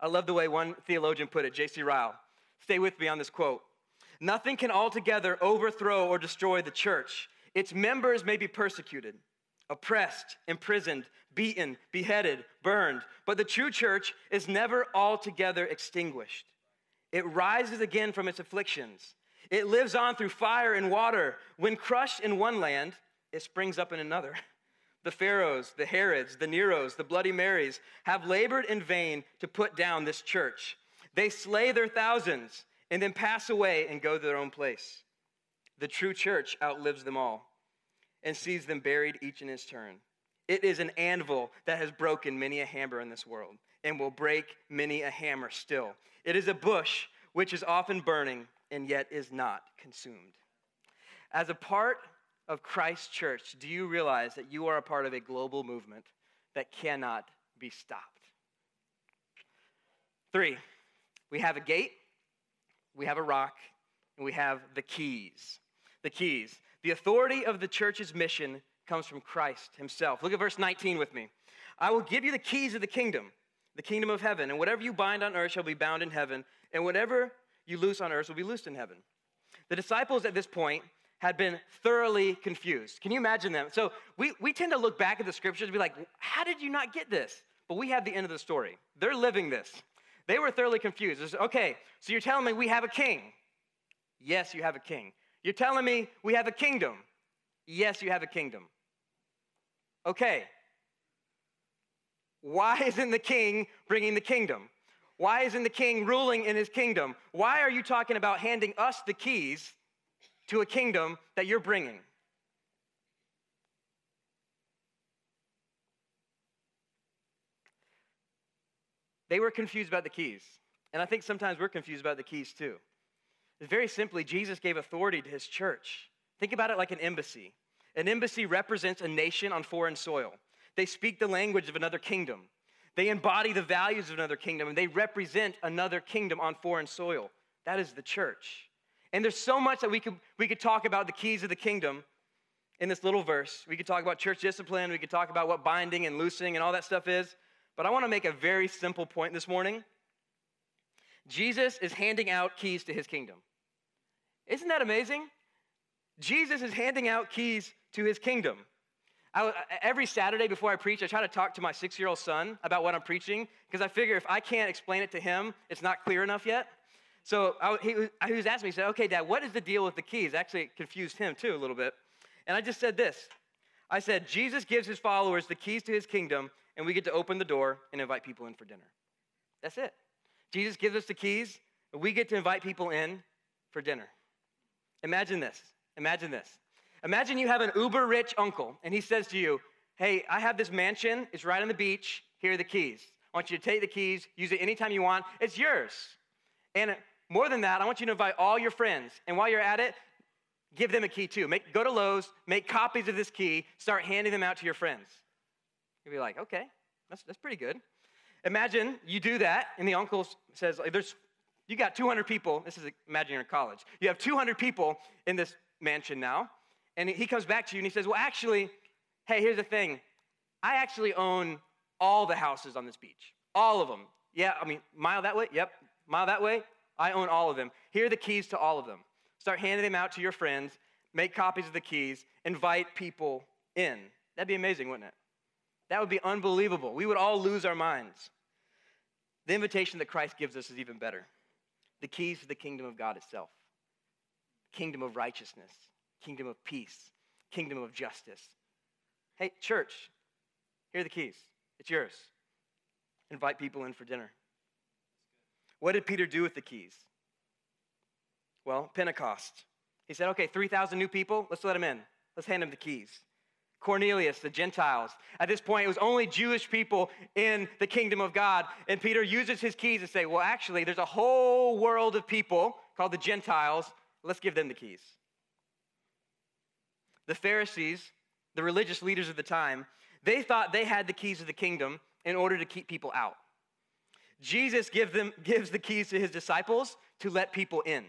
I 0.00 0.06
love 0.06 0.26
the 0.26 0.34
way 0.34 0.46
one 0.48 0.76
theologian 0.86 1.28
put 1.28 1.44
it, 1.44 1.54
J.C. 1.54 1.82
Ryle. 1.82 2.14
Stay 2.60 2.78
with 2.78 2.98
me 3.00 3.08
on 3.08 3.18
this 3.18 3.30
quote. 3.30 3.62
Nothing 4.20 4.56
can 4.56 4.70
altogether 4.70 5.38
overthrow 5.40 6.06
or 6.06 6.18
destroy 6.18 6.62
the 6.62 6.70
church. 6.70 7.28
Its 7.54 7.74
members 7.74 8.24
may 8.24 8.36
be 8.36 8.48
persecuted, 8.48 9.14
oppressed, 9.70 10.36
imprisoned, 10.46 11.04
beaten, 11.34 11.76
beheaded, 11.92 12.44
burned, 12.62 13.02
but 13.26 13.36
the 13.38 13.44
true 13.44 13.70
church 13.70 14.14
is 14.30 14.48
never 14.48 14.86
altogether 14.94 15.66
extinguished. 15.66 16.46
It 17.12 17.26
rises 17.26 17.80
again 17.80 18.12
from 18.12 18.28
its 18.28 18.40
afflictions. 18.40 19.14
It 19.50 19.66
lives 19.66 19.94
on 19.94 20.16
through 20.16 20.30
fire 20.30 20.74
and 20.74 20.90
water. 20.90 21.36
When 21.56 21.76
crushed 21.76 22.20
in 22.20 22.38
one 22.38 22.60
land, 22.60 22.94
it 23.32 23.42
springs 23.42 23.78
up 23.78 23.92
in 23.92 24.00
another. 24.00 24.34
The 25.04 25.12
Pharaohs, 25.12 25.72
the 25.76 25.86
Herods, 25.86 26.36
the 26.36 26.48
Neros, 26.48 26.96
the 26.96 27.04
Bloody 27.04 27.30
Marys 27.30 27.80
have 28.02 28.26
labored 28.26 28.64
in 28.64 28.82
vain 28.82 29.22
to 29.38 29.46
put 29.46 29.76
down 29.76 30.04
this 30.04 30.20
church. 30.20 30.76
They 31.14 31.30
slay 31.30 31.70
their 31.70 31.86
thousands 31.86 32.64
and 32.90 33.00
then 33.00 33.12
pass 33.12 33.48
away 33.48 33.86
and 33.88 34.02
go 34.02 34.18
to 34.18 34.26
their 34.26 34.36
own 34.36 34.50
place. 34.50 35.04
The 35.78 35.88
true 35.88 36.12
church 36.12 36.58
outlives 36.60 37.04
them 37.04 37.16
all 37.16 37.47
and 38.22 38.36
sees 38.36 38.66
them 38.66 38.80
buried 38.80 39.18
each 39.22 39.42
in 39.42 39.48
his 39.48 39.64
turn. 39.64 39.96
It 40.48 40.64
is 40.64 40.78
an 40.78 40.90
anvil 40.96 41.50
that 41.66 41.78
has 41.78 41.90
broken 41.90 42.38
many 42.38 42.60
a 42.60 42.66
hammer 42.66 43.00
in 43.00 43.10
this 43.10 43.26
world 43.26 43.56
and 43.84 44.00
will 44.00 44.10
break 44.10 44.44
many 44.68 45.02
a 45.02 45.10
hammer 45.10 45.50
still. 45.50 45.94
It 46.24 46.36
is 46.36 46.48
a 46.48 46.54
bush 46.54 47.06
which 47.32 47.52
is 47.52 47.62
often 47.62 48.00
burning 48.00 48.46
and 48.70 48.88
yet 48.88 49.06
is 49.10 49.30
not 49.30 49.62
consumed. 49.80 50.36
As 51.32 51.50
a 51.50 51.54
part 51.54 51.98
of 52.48 52.62
Christ's 52.62 53.08
church, 53.08 53.56
do 53.60 53.68
you 53.68 53.86
realize 53.86 54.34
that 54.34 54.50
you 54.50 54.66
are 54.66 54.78
a 54.78 54.82
part 54.82 55.06
of 55.06 55.12
a 55.12 55.20
global 55.20 55.62
movement 55.62 56.04
that 56.54 56.72
cannot 56.72 57.24
be 57.58 57.70
stopped? 57.70 58.02
Three, 60.32 60.56
we 61.30 61.40
have 61.40 61.56
a 61.56 61.60
gate, 61.60 61.92
we 62.94 63.06
have 63.06 63.18
a 63.18 63.22
rock, 63.22 63.54
and 64.16 64.24
we 64.24 64.32
have 64.32 64.60
the 64.74 64.82
keys. 64.82 65.60
The 66.02 66.10
keys. 66.10 66.58
The 66.82 66.90
authority 66.90 67.44
of 67.44 67.60
the 67.60 67.68
church's 67.68 68.14
mission 68.14 68.62
comes 68.86 69.06
from 69.06 69.20
Christ 69.20 69.70
himself. 69.76 70.22
Look 70.22 70.32
at 70.32 70.38
verse 70.38 70.58
19 70.58 70.98
with 70.98 71.12
me. 71.12 71.28
I 71.78 71.90
will 71.90 72.00
give 72.00 72.24
you 72.24 72.32
the 72.32 72.38
keys 72.38 72.74
of 72.74 72.80
the 72.80 72.86
kingdom 72.86 73.32
the 73.78 73.82
kingdom 73.82 74.10
of 74.10 74.20
heaven. 74.20 74.50
And 74.50 74.58
whatever 74.58 74.82
you 74.82 74.92
bind 74.92 75.22
on 75.22 75.36
earth 75.36 75.52
shall 75.52 75.62
be 75.62 75.72
bound 75.72 76.02
in 76.02 76.10
heaven, 76.10 76.44
and 76.72 76.84
whatever 76.84 77.32
you 77.64 77.78
loose 77.78 78.00
on 78.00 78.12
earth 78.12 78.28
will 78.28 78.34
be 78.34 78.42
loosed 78.42 78.66
in 78.66 78.74
heaven. 78.74 78.96
The 79.68 79.76
disciples 79.76 80.24
at 80.24 80.34
this 80.34 80.48
point 80.48 80.82
had 81.18 81.36
been 81.36 81.60
thoroughly 81.84 82.34
confused. 82.34 83.00
Can 83.00 83.12
you 83.12 83.18
imagine 83.18 83.52
them? 83.52 83.68
So 83.70 83.92
we, 84.16 84.32
we 84.40 84.52
tend 84.52 84.72
to 84.72 84.78
look 84.78 84.98
back 84.98 85.20
at 85.20 85.26
the 85.26 85.32
scriptures 85.32 85.68
and 85.68 85.72
be 85.72 85.78
like, 85.78 85.94
how 86.18 86.42
did 86.42 86.60
you 86.60 86.70
not 86.70 86.92
get 86.92 87.08
this? 87.08 87.44
But 87.68 87.76
we 87.76 87.90
have 87.90 88.04
the 88.04 88.12
end 88.12 88.24
of 88.24 88.30
the 88.30 88.38
story. 88.38 88.78
They're 88.98 89.14
living 89.14 89.48
this. 89.48 89.70
They 90.26 90.40
were 90.40 90.50
thoroughly 90.50 90.80
confused. 90.80 91.36
Okay, 91.36 91.76
so 92.00 92.10
you're 92.10 92.20
telling 92.20 92.44
me 92.44 92.52
we 92.52 92.66
have 92.66 92.82
a 92.82 92.88
king? 92.88 93.20
Yes, 94.20 94.54
you 94.54 94.64
have 94.64 94.74
a 94.74 94.80
king. 94.80 95.12
You're 95.48 95.54
telling 95.54 95.86
me 95.86 96.10
we 96.22 96.34
have 96.34 96.46
a 96.46 96.52
kingdom? 96.52 96.96
Yes, 97.66 98.02
you 98.02 98.10
have 98.10 98.22
a 98.22 98.26
kingdom. 98.26 98.68
Okay, 100.04 100.42
why 102.42 102.82
isn't 102.86 103.10
the 103.10 103.18
king 103.18 103.66
bringing 103.88 104.14
the 104.14 104.20
kingdom? 104.20 104.68
Why 105.16 105.44
isn't 105.44 105.62
the 105.62 105.70
king 105.70 106.04
ruling 106.04 106.44
in 106.44 106.54
his 106.54 106.68
kingdom? 106.68 107.16
Why 107.32 107.62
are 107.62 107.70
you 107.70 107.82
talking 107.82 108.18
about 108.18 108.40
handing 108.40 108.74
us 108.76 109.00
the 109.06 109.14
keys 109.14 109.72
to 110.48 110.60
a 110.60 110.66
kingdom 110.66 111.16
that 111.34 111.46
you're 111.46 111.60
bringing? 111.60 112.00
They 119.30 119.40
were 119.40 119.50
confused 119.50 119.88
about 119.88 120.04
the 120.04 120.10
keys. 120.10 120.42
And 120.92 121.00
I 121.00 121.06
think 121.06 121.22
sometimes 121.22 121.58
we're 121.58 121.70
confused 121.70 122.02
about 122.02 122.18
the 122.18 122.22
keys 122.22 122.52
too. 122.52 122.76
Very 123.60 123.88
simply, 123.88 124.24
Jesus 124.24 124.58
gave 124.60 124.76
authority 124.76 125.20
to 125.20 125.28
his 125.28 125.46
church. 125.46 126.10
Think 126.38 126.52
about 126.52 126.70
it 126.70 126.78
like 126.78 126.92
an 126.92 127.00
embassy. 127.00 127.54
An 127.96 128.06
embassy 128.06 128.46
represents 128.46 129.00
a 129.00 129.08
nation 129.08 129.52
on 129.52 129.64
foreign 129.64 129.96
soil. 129.96 130.32
They 130.76 130.86
speak 130.86 131.18
the 131.18 131.26
language 131.26 131.68
of 131.68 131.74
another 131.74 131.98
kingdom. 131.98 132.42
They 132.94 133.08
embody 133.08 133.52
the 133.52 133.62
values 133.62 134.10
of 134.10 134.14
another 134.14 134.36
kingdom, 134.36 134.68
and 134.68 134.78
they 134.78 134.86
represent 134.86 135.56
another 135.62 136.00
kingdom 136.00 136.40
on 136.40 136.54
foreign 136.54 136.86
soil. 136.86 137.30
That 137.66 137.80
is 137.80 137.92
the 137.92 138.02
church. 138.02 138.68
And 139.12 139.24
there's 139.24 139.36
so 139.36 139.58
much 139.58 139.80
that 139.80 139.90
we 139.90 140.00
could, 140.00 140.16
we 140.38 140.46
could 140.46 140.60
talk 140.60 140.84
about 140.84 141.06
the 141.06 141.12
keys 141.12 141.42
of 141.42 141.48
the 141.48 141.56
kingdom 141.56 142.04
in 142.80 142.88
this 142.88 143.02
little 143.02 143.22
verse. 143.22 143.64
We 143.68 143.76
could 143.76 143.86
talk 143.86 144.02
about 144.02 144.18
church 144.18 144.40
discipline, 144.40 144.90
we 144.90 144.98
could 144.98 145.10
talk 145.10 145.30
about 145.30 145.48
what 145.48 145.64
binding 145.64 146.06
and 146.06 146.18
loosing 146.18 146.56
and 146.56 146.62
all 146.62 146.72
that 146.72 146.84
stuff 146.84 147.08
is. 147.08 147.34
But 147.76 147.86
I 147.86 147.90
want 147.90 148.04
to 148.04 148.08
make 148.08 148.24
a 148.24 148.32
very 148.32 148.68
simple 148.68 149.06
point 149.06 149.32
this 149.32 149.48
morning. 149.48 149.82
Jesus 151.26 151.78
is 151.78 151.92
handing 151.92 152.30
out 152.30 152.56
keys 152.56 152.84
to 152.84 152.94
his 152.94 153.06
kingdom. 153.06 153.36
Isn't 154.48 154.68
that 154.68 154.82
amazing? 154.82 155.28
Jesus 156.18 156.62
is 156.62 156.72
handing 156.72 157.08
out 157.08 157.30
keys 157.30 157.72
to 157.92 158.04
his 158.04 158.18
kingdom. 158.18 158.58
I, 159.34 159.52
every 159.82 160.06
Saturday 160.06 160.48
before 160.48 160.72
I 160.72 160.76
preach, 160.76 161.02
I 161.02 161.06
try 161.06 161.20
to 161.20 161.28
talk 161.28 161.54
to 161.54 161.60
my 161.60 161.70
six 161.70 161.98
year 161.98 162.08
old 162.08 162.18
son 162.18 162.58
about 162.64 162.82
what 162.82 162.94
I'm 162.94 163.02
preaching 163.02 163.46
because 163.70 163.84
I 163.84 163.88
figure 163.88 164.16
if 164.16 164.26
I 164.28 164.40
can't 164.40 164.70
explain 164.70 165.02
it 165.02 165.12
to 165.12 165.20
him, 165.20 165.54
it's 165.68 165.82
not 165.82 166.02
clear 166.02 166.22
enough 166.22 166.46
yet. 166.46 166.66
So 167.22 167.56
I, 167.60 167.76
he, 167.82 167.94
he 168.26 168.32
was 168.32 168.46
asking 168.46 168.66
me, 168.66 168.70
he 168.70 168.74
said, 168.74 168.86
Okay, 168.88 169.06
Dad, 169.06 169.28
what 169.28 169.42
is 169.42 169.52
the 169.52 169.60
deal 169.60 169.84
with 169.84 169.96
the 169.96 170.02
keys? 170.02 170.34
Actually, 170.34 170.62
it 170.62 170.76
confused 170.76 171.18
him 171.18 171.34
too 171.38 171.54
a 171.54 171.58
little 171.58 171.76
bit. 171.76 171.92
And 172.46 172.56
I 172.56 172.60
just 172.60 172.80
said 172.80 172.96
this 172.96 173.28
I 173.90 174.00
said, 174.00 174.26
Jesus 174.26 174.64
gives 174.64 174.86
his 174.86 174.98
followers 174.98 175.46
the 175.46 175.54
keys 175.54 175.82
to 175.84 175.92
his 175.92 176.06
kingdom, 176.06 176.50
and 176.76 176.86
we 176.86 176.92
get 176.92 177.04
to 177.04 177.12
open 177.12 177.38
the 177.38 177.44
door 177.44 177.78
and 177.92 178.00
invite 178.00 178.24
people 178.24 178.46
in 178.46 178.54
for 178.54 178.64
dinner. 178.64 178.88
That's 179.62 179.78
it. 179.78 179.92
Jesus 180.52 180.76
gives 180.76 180.96
us 180.96 181.04
the 181.04 181.14
keys, 181.14 181.60
and 181.92 182.02
we 182.02 182.12
get 182.12 182.28
to 182.30 182.36
invite 182.36 182.62
people 182.62 182.90
in 182.90 183.22
for 183.72 183.82
dinner. 183.82 184.08
Imagine 185.02 185.40
this. 185.40 185.62
Imagine 185.96 186.30
this. 186.30 186.48
Imagine 187.04 187.38
you 187.38 187.48
have 187.48 187.60
an 187.60 187.70
uber 187.74 188.06
rich 188.06 188.34
uncle 188.38 188.78
and 188.82 188.92
he 188.92 189.00
says 189.00 189.26
to 189.28 189.38
you, 189.38 189.60
Hey, 189.96 190.24
I 190.30 190.38
have 190.38 190.56
this 190.56 190.70
mansion, 190.70 191.26
it's 191.32 191.44
right 191.44 191.60
on 191.60 191.66
the 191.66 191.74
beach, 191.74 192.22
here 192.38 192.52
are 192.52 192.56
the 192.56 192.64
keys. 192.64 193.00
I 193.34 193.36
want 193.36 193.50
you 193.50 193.58
to 193.58 193.62
take 193.62 193.80
the 193.80 193.88
keys, 193.88 194.28
use 194.36 194.52
it 194.52 194.56
anytime 194.56 194.92
you 194.92 195.02
want, 195.02 195.24
it's 195.40 195.58
yours. 195.58 195.92
And 196.74 196.96
more 197.28 197.48
than 197.48 197.62
that, 197.62 197.80
I 197.80 197.84
want 197.84 197.98
you 197.98 198.06
to 198.06 198.12
invite 198.12 198.34
all 198.38 198.58
your 198.58 198.70
friends. 198.70 199.12
And 199.26 199.36
while 199.36 199.48
you're 199.48 199.60
at 199.60 199.80
it, 199.80 199.94
give 200.76 200.92
them 200.92 201.04
a 201.04 201.08
key 201.08 201.26
too. 201.26 201.48
Make, 201.48 201.72
go 201.72 201.82
to 201.82 201.90
Lowe's, 201.90 202.30
make 202.46 202.68
copies 202.68 203.08
of 203.08 203.16
this 203.16 203.30
key, 203.30 203.66
start 203.78 204.04
handing 204.04 204.32
them 204.32 204.42
out 204.42 204.56
to 204.58 204.64
your 204.64 204.74
friends. 204.74 205.08
You'll 206.04 206.14
be 206.14 206.20
like, 206.20 206.38
okay, 206.38 206.64
that's, 207.10 207.22
that's 207.24 207.38
pretty 207.38 207.56
good. 207.56 207.76
Imagine 208.44 208.96
you 209.06 209.18
do 209.20 209.38
that, 209.38 209.68
and 209.78 209.88
the 209.88 209.94
uncle 209.94 210.26
says, 210.54 210.80
there's, 210.92 211.16
you 211.68 211.76
got 211.76 211.94
200 211.94 212.26
people. 212.26 212.62
This 212.64 212.78
is 212.78 212.84
in 212.84 213.44
college. 213.48 213.80
You 214.00 214.08
have 214.08 214.18
200 214.18 214.58
people 214.58 214.98
in 215.26 215.36
this 215.36 215.54
mansion 215.80 216.18
now, 216.18 216.50
and 216.96 217.08
he 217.08 217.26
comes 217.26 217.44
back 217.44 217.66
to 217.68 217.76
you 217.76 217.80
and 217.80 217.86
he 217.86 217.90
says, 217.90 218.06
well, 218.06 218.16
actually, 218.16 218.70
hey, 219.26 219.40
here's 219.40 219.56
the 219.56 219.62
thing. 219.62 220.00
I 220.62 220.76
actually 220.76 221.14
own 221.14 221.60
all 222.00 222.26
the 222.26 222.34
houses 222.34 222.74
on 222.74 222.86
this 222.86 222.96
beach, 222.96 223.34
all 223.54 223.80
of 223.80 223.88
them. 223.88 224.06
Yeah, 224.34 224.54
I 224.60 224.64
mean, 224.64 224.80
mile 224.96 225.22
that 225.22 225.36
way? 225.36 225.48
Yep. 225.52 225.70
Mile 226.08 226.26
that 226.26 226.42
way? 226.42 226.62
I 226.98 227.12
own 227.12 227.28
all 227.28 227.50
of 227.50 227.56
them. 227.56 227.70
Here 227.90 228.06
are 228.06 228.08
the 228.08 228.16
keys 228.16 228.48
to 228.48 228.58
all 228.58 228.78
of 228.78 228.86
them. 228.86 229.00
Start 229.38 229.58
handing 229.58 229.84
them 229.84 229.94
out 229.94 230.12
to 230.12 230.20
your 230.20 230.32
friends, 230.32 230.78
make 231.14 231.34
copies 231.34 231.66
of 231.66 231.72
the 231.72 231.80
keys, 231.80 232.24
invite 232.44 232.94
people 232.94 233.44
in. 233.76 233.98
That'd 234.36 234.48
be 234.48 234.54
amazing, 234.54 234.88
wouldn't 234.88 235.08
it? 235.08 235.14
That 235.90 236.00
would 236.00 236.08
be 236.08 236.20
unbelievable. 236.22 236.94
We 236.94 237.06
would 237.06 237.16
all 237.16 237.40
lose 237.40 237.64
our 237.64 237.74
minds. 237.74 238.30
The 239.46 239.54
invitation 239.54 239.98
that 240.00 240.06
Christ 240.06 240.36
gives 240.38 240.56
us 240.56 240.70
is 240.70 240.78
even 240.78 240.98
better 240.98 241.26
the 242.00 242.08
keys 242.08 242.40
to 242.40 242.46
the 242.46 242.54
kingdom 242.54 242.86
of 242.86 242.96
God 242.96 243.16
itself 243.16 243.50
kingdom 244.72 245.02
of 245.02 245.16
righteousness, 245.16 245.70
kingdom 246.22 246.46
of 246.46 246.62
peace, 246.64 247.10
kingdom 247.50 247.82
of 247.82 247.92
justice. 247.92 248.40
Hey, 249.36 249.52
church, 249.60 250.10
here 250.92 251.00
are 251.00 251.04
the 251.04 251.10
keys. 251.10 251.34
It's 251.78 251.90
yours. 251.90 252.12
Invite 253.30 253.58
people 253.58 253.84
in 253.84 253.92
for 253.92 254.04
dinner. 254.04 254.30
What 255.80 255.92
did 255.92 256.06
Peter 256.06 256.26
do 256.26 256.42
with 256.42 256.54
the 256.54 256.60
keys? 256.60 256.94
Well, 258.64 258.90
Pentecost. 258.94 259.64
He 260.08 260.14
said, 260.14 260.28
okay, 260.30 260.46
3,000 260.46 260.98
new 260.98 261.08
people, 261.08 261.46
let's 261.50 261.64
let 261.64 261.74
them 261.74 261.84
in. 261.84 262.00
Let's 262.36 262.46
hand 262.46 262.62
them 262.62 262.70
the 262.70 262.76
keys. 262.76 263.10
Cornelius, 263.80 264.40
the 264.40 264.50
Gentiles. 264.50 265.12
At 265.38 265.48
this 265.48 265.60
point, 265.60 265.84
it 265.84 265.88
was 265.88 265.98
only 265.98 266.26
Jewish 266.26 266.68
people 266.68 267.10
in 267.34 267.68
the 267.78 267.86
kingdom 267.86 268.20
of 268.20 268.32
God. 268.32 268.64
And 268.88 269.00
Peter 269.00 269.22
uses 269.22 269.60
his 269.60 269.74
keys 269.74 270.00
to 270.00 270.06
say, 270.06 270.26
well, 270.26 270.40
actually, 270.40 270.84
there's 270.84 270.98
a 270.98 271.04
whole 271.04 271.78
world 271.78 272.16
of 272.16 272.26
people 272.26 272.76
called 272.96 273.12
the 273.12 273.18
Gentiles. 273.18 273.86
Let's 274.24 274.40
give 274.40 274.54
them 274.54 274.68
the 274.68 274.74
keys. 274.74 275.00
The 277.26 277.34
Pharisees, 277.34 278.02
the 278.56 278.62
religious 278.62 279.02
leaders 279.02 279.28
of 279.28 279.36
the 279.36 279.42
time, 279.42 279.86
they 280.24 280.42
thought 280.42 280.72
they 280.72 280.84
had 280.84 281.06
the 281.06 281.12
keys 281.12 281.40
of 281.40 281.46
the 281.46 281.52
kingdom 281.52 282.00
in 282.24 282.34
order 282.34 282.58
to 282.58 282.64
keep 282.64 282.88
people 282.88 283.12
out. 283.14 283.36
Jesus 284.40 284.90
give 284.90 285.12
them, 285.12 285.32
gives 285.42 285.70
the 285.70 285.78
keys 285.78 286.08
to 286.10 286.18
his 286.18 286.30
disciples 286.30 286.96
to 287.20 287.30
let 287.30 287.52
people 287.52 287.80
in. 287.82 288.04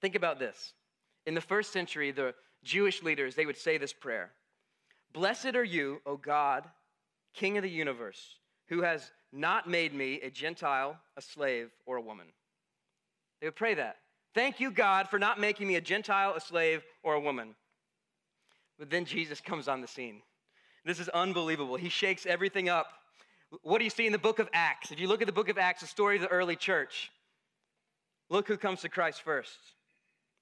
Think 0.00 0.14
about 0.14 0.38
this. 0.38 0.74
In 1.26 1.34
the 1.34 1.40
first 1.40 1.72
century, 1.72 2.10
the 2.10 2.34
Jewish 2.64 3.02
leaders, 3.02 3.34
they 3.34 3.46
would 3.46 3.56
say 3.56 3.78
this 3.78 3.92
prayer 3.92 4.32
Blessed 5.12 5.54
are 5.54 5.64
you, 5.64 6.00
O 6.06 6.16
God, 6.16 6.64
King 7.34 7.56
of 7.56 7.62
the 7.62 7.70
universe, 7.70 8.38
who 8.68 8.82
has 8.82 9.12
not 9.32 9.68
made 9.68 9.94
me 9.94 10.20
a 10.22 10.30
Gentile, 10.30 10.96
a 11.16 11.22
slave, 11.22 11.70
or 11.86 11.96
a 11.96 12.02
woman. 12.02 12.26
They 13.40 13.46
would 13.46 13.56
pray 13.56 13.74
that. 13.74 13.96
Thank 14.34 14.58
you, 14.58 14.70
God, 14.70 15.08
for 15.08 15.18
not 15.18 15.38
making 15.38 15.68
me 15.68 15.76
a 15.76 15.80
Gentile, 15.80 16.34
a 16.34 16.40
slave, 16.40 16.82
or 17.02 17.14
a 17.14 17.20
woman. 17.20 17.54
But 18.78 18.90
then 18.90 19.04
Jesus 19.04 19.40
comes 19.40 19.68
on 19.68 19.80
the 19.80 19.86
scene. 19.86 20.22
This 20.84 20.98
is 20.98 21.08
unbelievable. 21.10 21.76
He 21.76 21.88
shakes 21.88 22.26
everything 22.26 22.68
up. 22.68 22.86
What 23.62 23.78
do 23.78 23.84
you 23.84 23.90
see 23.90 24.06
in 24.06 24.12
the 24.12 24.18
book 24.18 24.40
of 24.40 24.48
Acts? 24.52 24.90
If 24.90 24.98
you 24.98 25.06
look 25.06 25.22
at 25.22 25.26
the 25.26 25.32
book 25.32 25.48
of 25.48 25.58
Acts, 25.58 25.82
the 25.82 25.86
story 25.86 26.16
of 26.16 26.22
the 26.22 26.28
early 26.28 26.56
church, 26.56 27.12
look 28.28 28.48
who 28.48 28.56
comes 28.56 28.80
to 28.80 28.88
Christ 28.88 29.22
first 29.22 29.58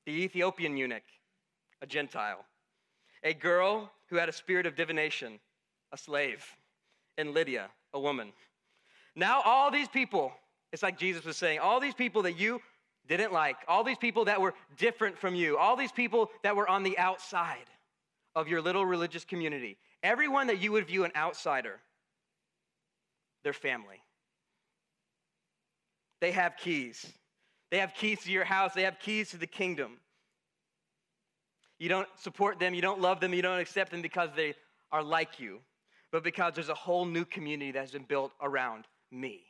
the 0.05 0.13
Ethiopian 0.13 0.77
eunuch, 0.77 1.05
a 1.83 1.87
Gentile, 1.87 2.45
a 3.23 3.35
girl 3.35 3.91
who 4.09 4.17
had 4.17 4.29
a 4.29 4.33
spirit 4.33 4.65
of 4.65 4.77
divination, 4.77 5.41
a 5.93 5.99
slave, 5.99 6.47
and 7.19 7.35
Lydia, 7.35 7.69
a 7.93 8.01
woman. 8.01 8.33
Now, 9.15 9.43
all 9.45 9.71
these 9.71 9.89
people, 9.89 10.33
it's 10.73 10.83
like 10.83 10.99
Jesus 10.99 11.25
was 11.25 11.37
saying, 11.37 11.59
all 11.59 11.81
these 11.81 11.95
people 11.95 12.23
that 12.23 12.39
you 12.39 12.63
didn't 13.09 13.33
like, 13.33 13.57
all 13.69 13.85
these 13.85 13.99
people 13.99 14.25
that 14.27 14.41
were 14.41 14.55
different 14.79 15.19
from 15.19 15.35
you, 15.35 15.59
all 15.59 15.77
these 15.77 15.93
people 15.93 16.31
that 16.43 16.57
were 16.57 16.69
on 16.69 16.85
the 16.85 16.97
outside 16.97 17.69
of 18.35 18.49
your 18.49 18.63
little 18.63 18.87
religious 18.87 19.25
community, 19.25 19.77
everyone 20.03 20.47
that 20.47 20.63
you 20.63 20.73
would 20.73 20.87
view 20.87 21.05
an 21.05 21.13
outsider, 21.17 21.81
their 23.43 23.53
family. 23.53 24.01
They 26.21 26.31
have 26.31 26.57
keys. 26.57 27.13
They 27.71 27.79
have 27.79 27.95
keys 27.95 28.21
to 28.21 28.31
your 28.31 28.45
house, 28.45 28.73
they 28.75 28.83
have 28.83 28.99
keys 29.01 29.31
to 29.31 29.37
the 29.37 29.47
kingdom. 29.47 29.99
You 31.83 31.89
don't 31.89 32.07
support 32.15 32.61
them, 32.61 32.75
you 32.75 32.81
don't 32.81 33.01
love 33.01 33.19
them, 33.19 33.35
you 33.35 33.43
don't 33.43 33.59
accept 33.59 33.91
them 33.91 34.03
because 34.03 34.31
they 34.37 34.55
are 34.93 35.03
like 35.03 35.41
you, 35.41 35.59
but 36.13 36.23
because 36.23 36.55
there's 36.55 36.69
a 36.69 36.75
whole 36.75 37.05
new 37.05 37.25
community 37.25 37.73
that 37.73 37.81
has 37.81 37.91
been 37.91 38.05
built 38.05 38.31
around 38.41 38.85
me. 39.11 39.41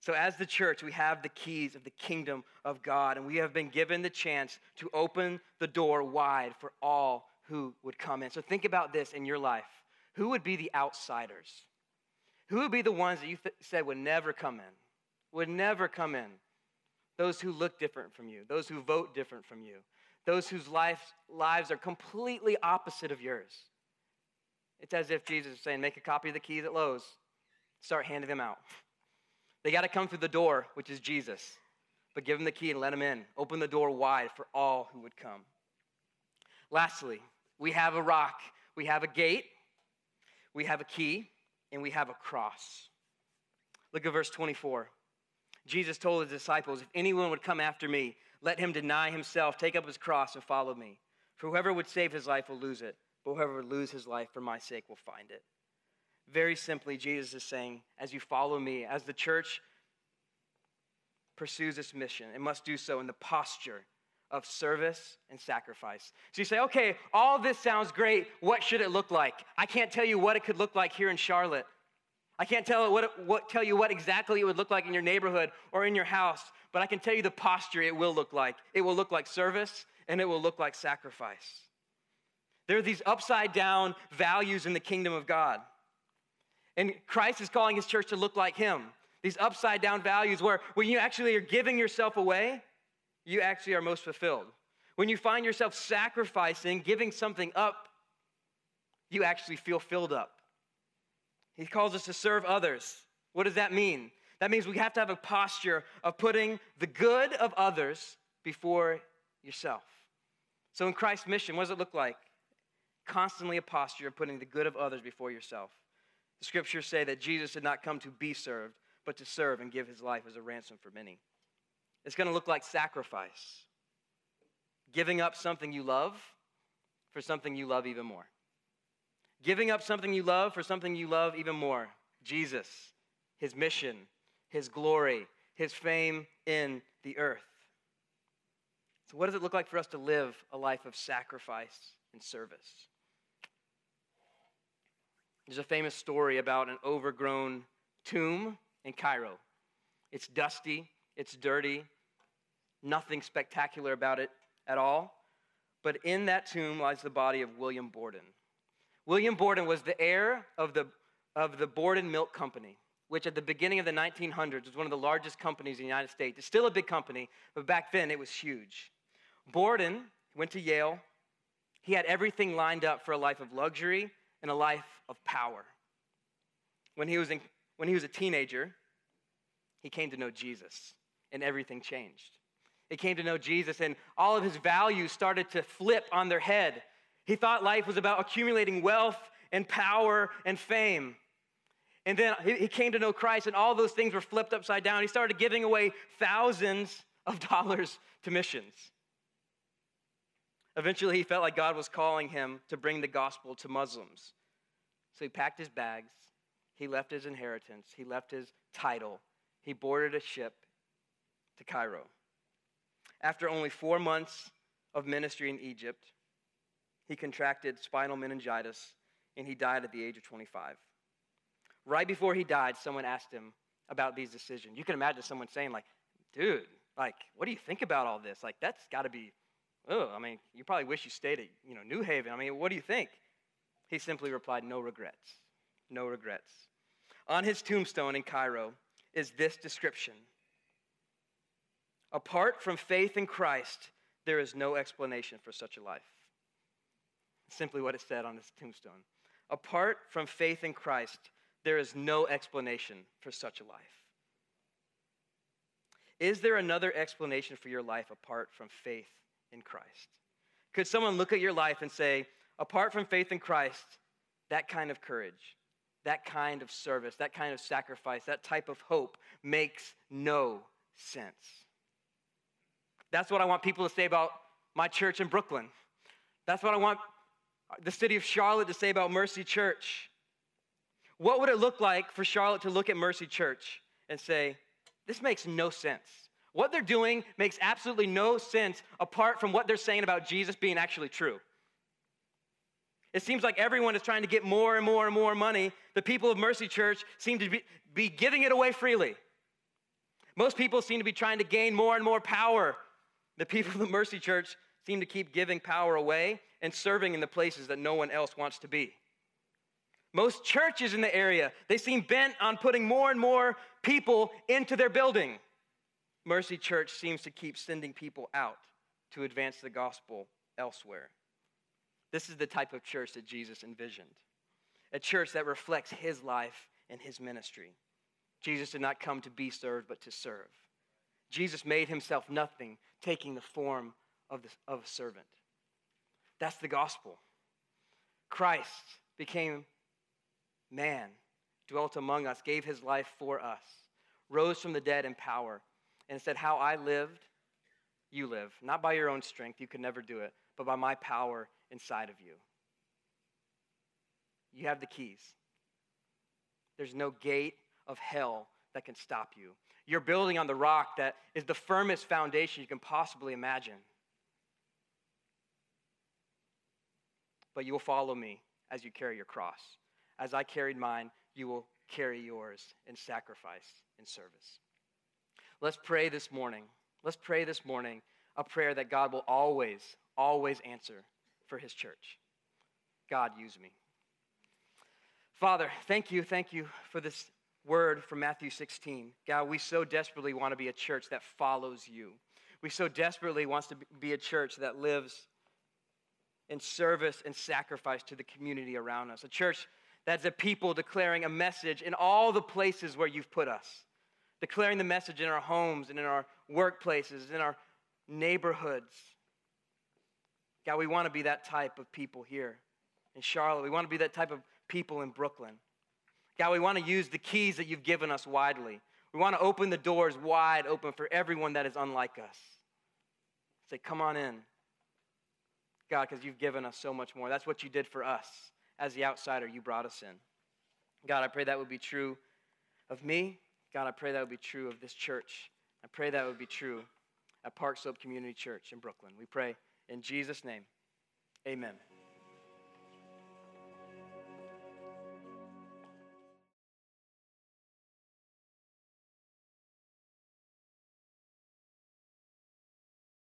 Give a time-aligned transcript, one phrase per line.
[0.00, 3.36] So, as the church, we have the keys of the kingdom of God, and we
[3.36, 8.22] have been given the chance to open the door wide for all who would come
[8.22, 8.30] in.
[8.30, 9.64] So, think about this in your life.
[10.16, 11.48] Who would be the outsiders?
[12.50, 14.74] Who would be the ones that you th- said would never come in?
[15.32, 16.28] Would never come in?
[17.16, 19.76] Those who look different from you, those who vote different from you,
[20.26, 23.52] those whose life, lives are completely opposite of yours.
[24.80, 27.04] It's as if Jesus is saying, Make a copy of the keys at Lowe's,
[27.80, 28.58] start handing them out.
[29.62, 31.58] They got to come through the door, which is Jesus.
[32.14, 33.24] But give them the key and let them in.
[33.36, 35.40] Open the door wide for all who would come.
[36.70, 37.20] Lastly,
[37.58, 38.40] we have a rock,
[38.76, 39.44] we have a gate,
[40.54, 41.30] we have a key,
[41.72, 42.88] and we have a cross.
[43.92, 44.88] Look at verse 24.
[45.66, 49.74] Jesus told his disciples, If anyone would come after me, let him deny himself, take
[49.74, 50.98] up his cross, and follow me.
[51.36, 54.28] For whoever would save his life will lose it, but whoever would lose his life
[54.32, 55.42] for my sake will find it.
[56.30, 59.60] Very simply, Jesus is saying, as you follow me, as the church
[61.36, 63.84] pursues this mission, it must do so in the posture
[64.30, 66.12] of service and sacrifice.
[66.32, 68.26] So you say, okay, all this sounds great.
[68.40, 69.34] What should it look like?
[69.56, 71.66] I can't tell you what it could look like here in Charlotte.
[72.38, 75.02] I can't tell, what, what, tell you what exactly it would look like in your
[75.02, 76.42] neighborhood or in your house,
[76.72, 78.56] but I can tell you the posture it will look like.
[78.72, 81.60] It will look like service and it will look like sacrifice.
[82.66, 85.60] There are these upside down values in the kingdom of God.
[86.76, 88.82] And Christ is calling his church to look like him.
[89.22, 92.62] These upside down values where when you actually are giving yourself away,
[93.24, 94.46] you actually are most fulfilled.
[94.96, 97.88] When you find yourself sacrificing, giving something up,
[99.08, 100.40] you actually feel filled up.
[101.56, 102.96] He calls us to serve others.
[103.32, 104.10] What does that mean?
[104.40, 109.00] That means we have to have a posture of putting the good of others before
[109.42, 109.82] yourself.
[110.72, 112.16] So in Christ's mission, what does it look like?
[113.06, 115.70] Constantly a posture of putting the good of others before yourself.
[116.40, 118.74] The scriptures say that Jesus did not come to be served,
[119.06, 121.18] but to serve and give his life as a ransom for many.
[122.04, 123.64] It's going to look like sacrifice,
[124.92, 126.16] giving up something you love
[127.12, 128.26] for something you love even more.
[129.44, 131.88] Giving up something you love for something you love even more.
[132.24, 132.66] Jesus,
[133.38, 133.96] his mission,
[134.48, 137.44] his glory, his fame in the earth.
[139.10, 142.22] So, what does it look like for us to live a life of sacrifice and
[142.22, 142.88] service?
[145.46, 147.64] There's a famous story about an overgrown
[148.06, 149.32] tomb in Cairo.
[150.10, 150.88] It's dusty,
[151.18, 151.84] it's dirty,
[152.82, 154.30] nothing spectacular about it
[154.66, 155.12] at all.
[155.82, 158.22] But in that tomb lies the body of William Borden.
[159.06, 160.86] William Borden was the heir of the,
[161.36, 162.78] of the Borden Milk Company,
[163.08, 165.88] which at the beginning of the 1900s was one of the largest companies in the
[165.88, 166.38] United States.
[166.38, 168.90] It's still a big company, but back then it was huge.
[169.52, 170.98] Borden went to Yale.
[171.82, 174.10] He had everything lined up for a life of luxury
[174.42, 175.64] and a life of power.
[176.96, 177.40] When he was, in,
[177.76, 178.74] when he was a teenager,
[179.82, 180.94] he came to know Jesus,
[181.30, 182.38] and everything changed.
[182.88, 186.40] He came to know Jesus, and all of his values started to flip on their
[186.40, 186.82] head.
[187.24, 189.18] He thought life was about accumulating wealth
[189.52, 191.16] and power and fame.
[192.06, 195.00] And then he came to know Christ, and all those things were flipped upside down.
[195.00, 198.74] He started giving away thousands of dollars to missions.
[200.76, 204.34] Eventually, he felt like God was calling him to bring the gospel to Muslims.
[205.14, 206.10] So he packed his bags,
[206.74, 209.20] he left his inheritance, he left his title,
[209.62, 210.54] he boarded a ship
[211.58, 212.08] to Cairo.
[213.22, 214.50] After only four months
[214.92, 216.10] of ministry in Egypt,
[217.08, 218.92] he contracted spinal meningitis
[219.36, 220.76] and he died at the age of 25.
[221.86, 223.52] Right before he died, someone asked him
[223.88, 224.78] about these decisions.
[224.78, 225.84] You can imagine someone saying, like,
[226.32, 228.42] dude, like, what do you think about all this?
[228.42, 229.32] Like, that's got to be,
[229.88, 232.32] oh, I mean, you probably wish you stayed at, you know, New Haven.
[232.32, 233.10] I mean, what do you think?
[233.88, 235.34] He simply replied, no regrets.
[235.90, 236.50] No regrets.
[237.28, 238.72] On his tombstone in Cairo
[239.12, 240.14] is this description
[242.12, 243.90] Apart from faith in Christ,
[244.24, 246.02] there is no explanation for such a life.
[247.48, 249.02] Simply what it said on his tombstone.
[249.50, 251.18] Apart from faith in Christ,
[251.64, 253.80] there is no explanation for such a life.
[256.20, 259.08] Is there another explanation for your life apart from faith
[259.52, 260.08] in Christ?
[260.72, 262.26] Could someone look at your life and say,
[262.58, 263.98] apart from faith in Christ,
[264.50, 265.56] that kind of courage,
[266.04, 270.60] that kind of service, that kind of sacrifice, that type of hope makes no
[270.96, 271.34] sense?
[273.10, 274.30] That's what I want people to say about
[274.74, 275.68] my church in Brooklyn.
[276.46, 276.98] That's what I want
[277.82, 280.10] the city of Charlotte to say about Mercy Church.
[281.18, 284.56] What would it look like for Charlotte to look at Mercy Church and say,
[285.06, 286.02] this makes no sense?
[286.52, 290.78] What they're doing makes absolutely no sense apart from what they're saying about Jesus being
[290.78, 291.40] actually true.
[293.12, 295.72] It seems like everyone is trying to get more and more and more money.
[295.94, 297.62] The people of Mercy Church seem to be,
[297.92, 299.14] be giving it away freely.
[300.36, 302.76] Most people seem to be trying to gain more and more power
[303.36, 304.56] the people of Mercy Church
[304.86, 308.36] seem to keep giving power away and serving in the places that no one else
[308.36, 308.92] wants to be.
[310.12, 314.76] Most churches in the area, they seem bent on putting more and more people into
[314.76, 315.38] their building.
[316.24, 318.58] Mercy Church seems to keep sending people out
[319.12, 321.10] to advance the gospel elsewhere.
[322.12, 324.08] This is the type of church that Jesus envisioned
[324.92, 327.74] a church that reflects his life and his ministry.
[328.40, 330.46] Jesus did not come to be served, but to serve.
[331.30, 333.92] Jesus made himself nothing, taking the form
[334.34, 335.26] of, the, of a servant.
[336.40, 337.16] That's the gospel.
[338.28, 338.68] Christ
[339.16, 339.64] became
[340.70, 341.08] man,
[341.68, 343.62] dwelt among us, gave his life for us,
[344.28, 345.62] rose from the dead in power,
[346.08, 347.20] and said, How I lived,
[348.10, 348.52] you live.
[348.60, 352.10] Not by your own strength, you could never do it, but by my power inside
[352.10, 352.32] of you.
[354.52, 355.20] You have the keys.
[356.76, 357.54] There's no gate
[357.86, 359.50] of hell that can stop you.
[359.86, 363.74] You're building on the rock that is the firmest foundation you can possibly imagine.
[367.54, 368.40] But you will follow me
[368.70, 369.60] as you carry your cross.
[370.18, 374.60] As I carried mine, you will carry yours in sacrifice and service.
[375.60, 376.64] Let's pray this morning.
[377.02, 378.02] Let's pray this morning
[378.36, 379.80] a prayer that God will always,
[380.16, 381.04] always answer
[381.46, 382.18] for his church.
[383.10, 383.70] God, use me.
[385.34, 387.26] Father, thank you, thank you for this
[387.66, 389.10] word from Matthew 16.
[389.26, 392.12] God, we so desperately want to be a church that follows you.
[392.62, 395.26] We so desperately want to be a church that lives
[396.48, 399.24] in service and sacrifice to the community around us.
[399.24, 399.66] A church
[400.06, 403.66] that's a people declaring a message in all the places where you've put us.
[404.40, 407.56] Declaring the message in our homes and in our workplaces, in our
[408.08, 408.92] neighborhoods.
[410.66, 412.58] God, we want to be that type of people here
[413.16, 413.62] in Charlotte.
[413.62, 415.54] We want to be that type of people in Brooklyn.
[416.38, 418.80] God, we want to use the keys that you've given us widely.
[419.12, 422.36] We want to open the doors wide open for everyone that is unlike us.
[423.70, 424.36] Say, come on in.
[425.90, 427.28] God, because you've given us so much more.
[427.28, 428.26] That's what you did for us.
[428.78, 430.16] As the outsider, you brought us in.
[431.06, 432.16] God, I pray that would be true
[432.90, 433.38] of me.
[433.72, 435.50] God, I pray that would be true of this church.
[435.84, 436.82] I pray that would be true
[437.44, 439.12] at Park Slope Community Church in Brooklyn.
[439.18, 439.54] We pray
[439.88, 440.62] in Jesus' name.
[441.46, 441.74] Amen.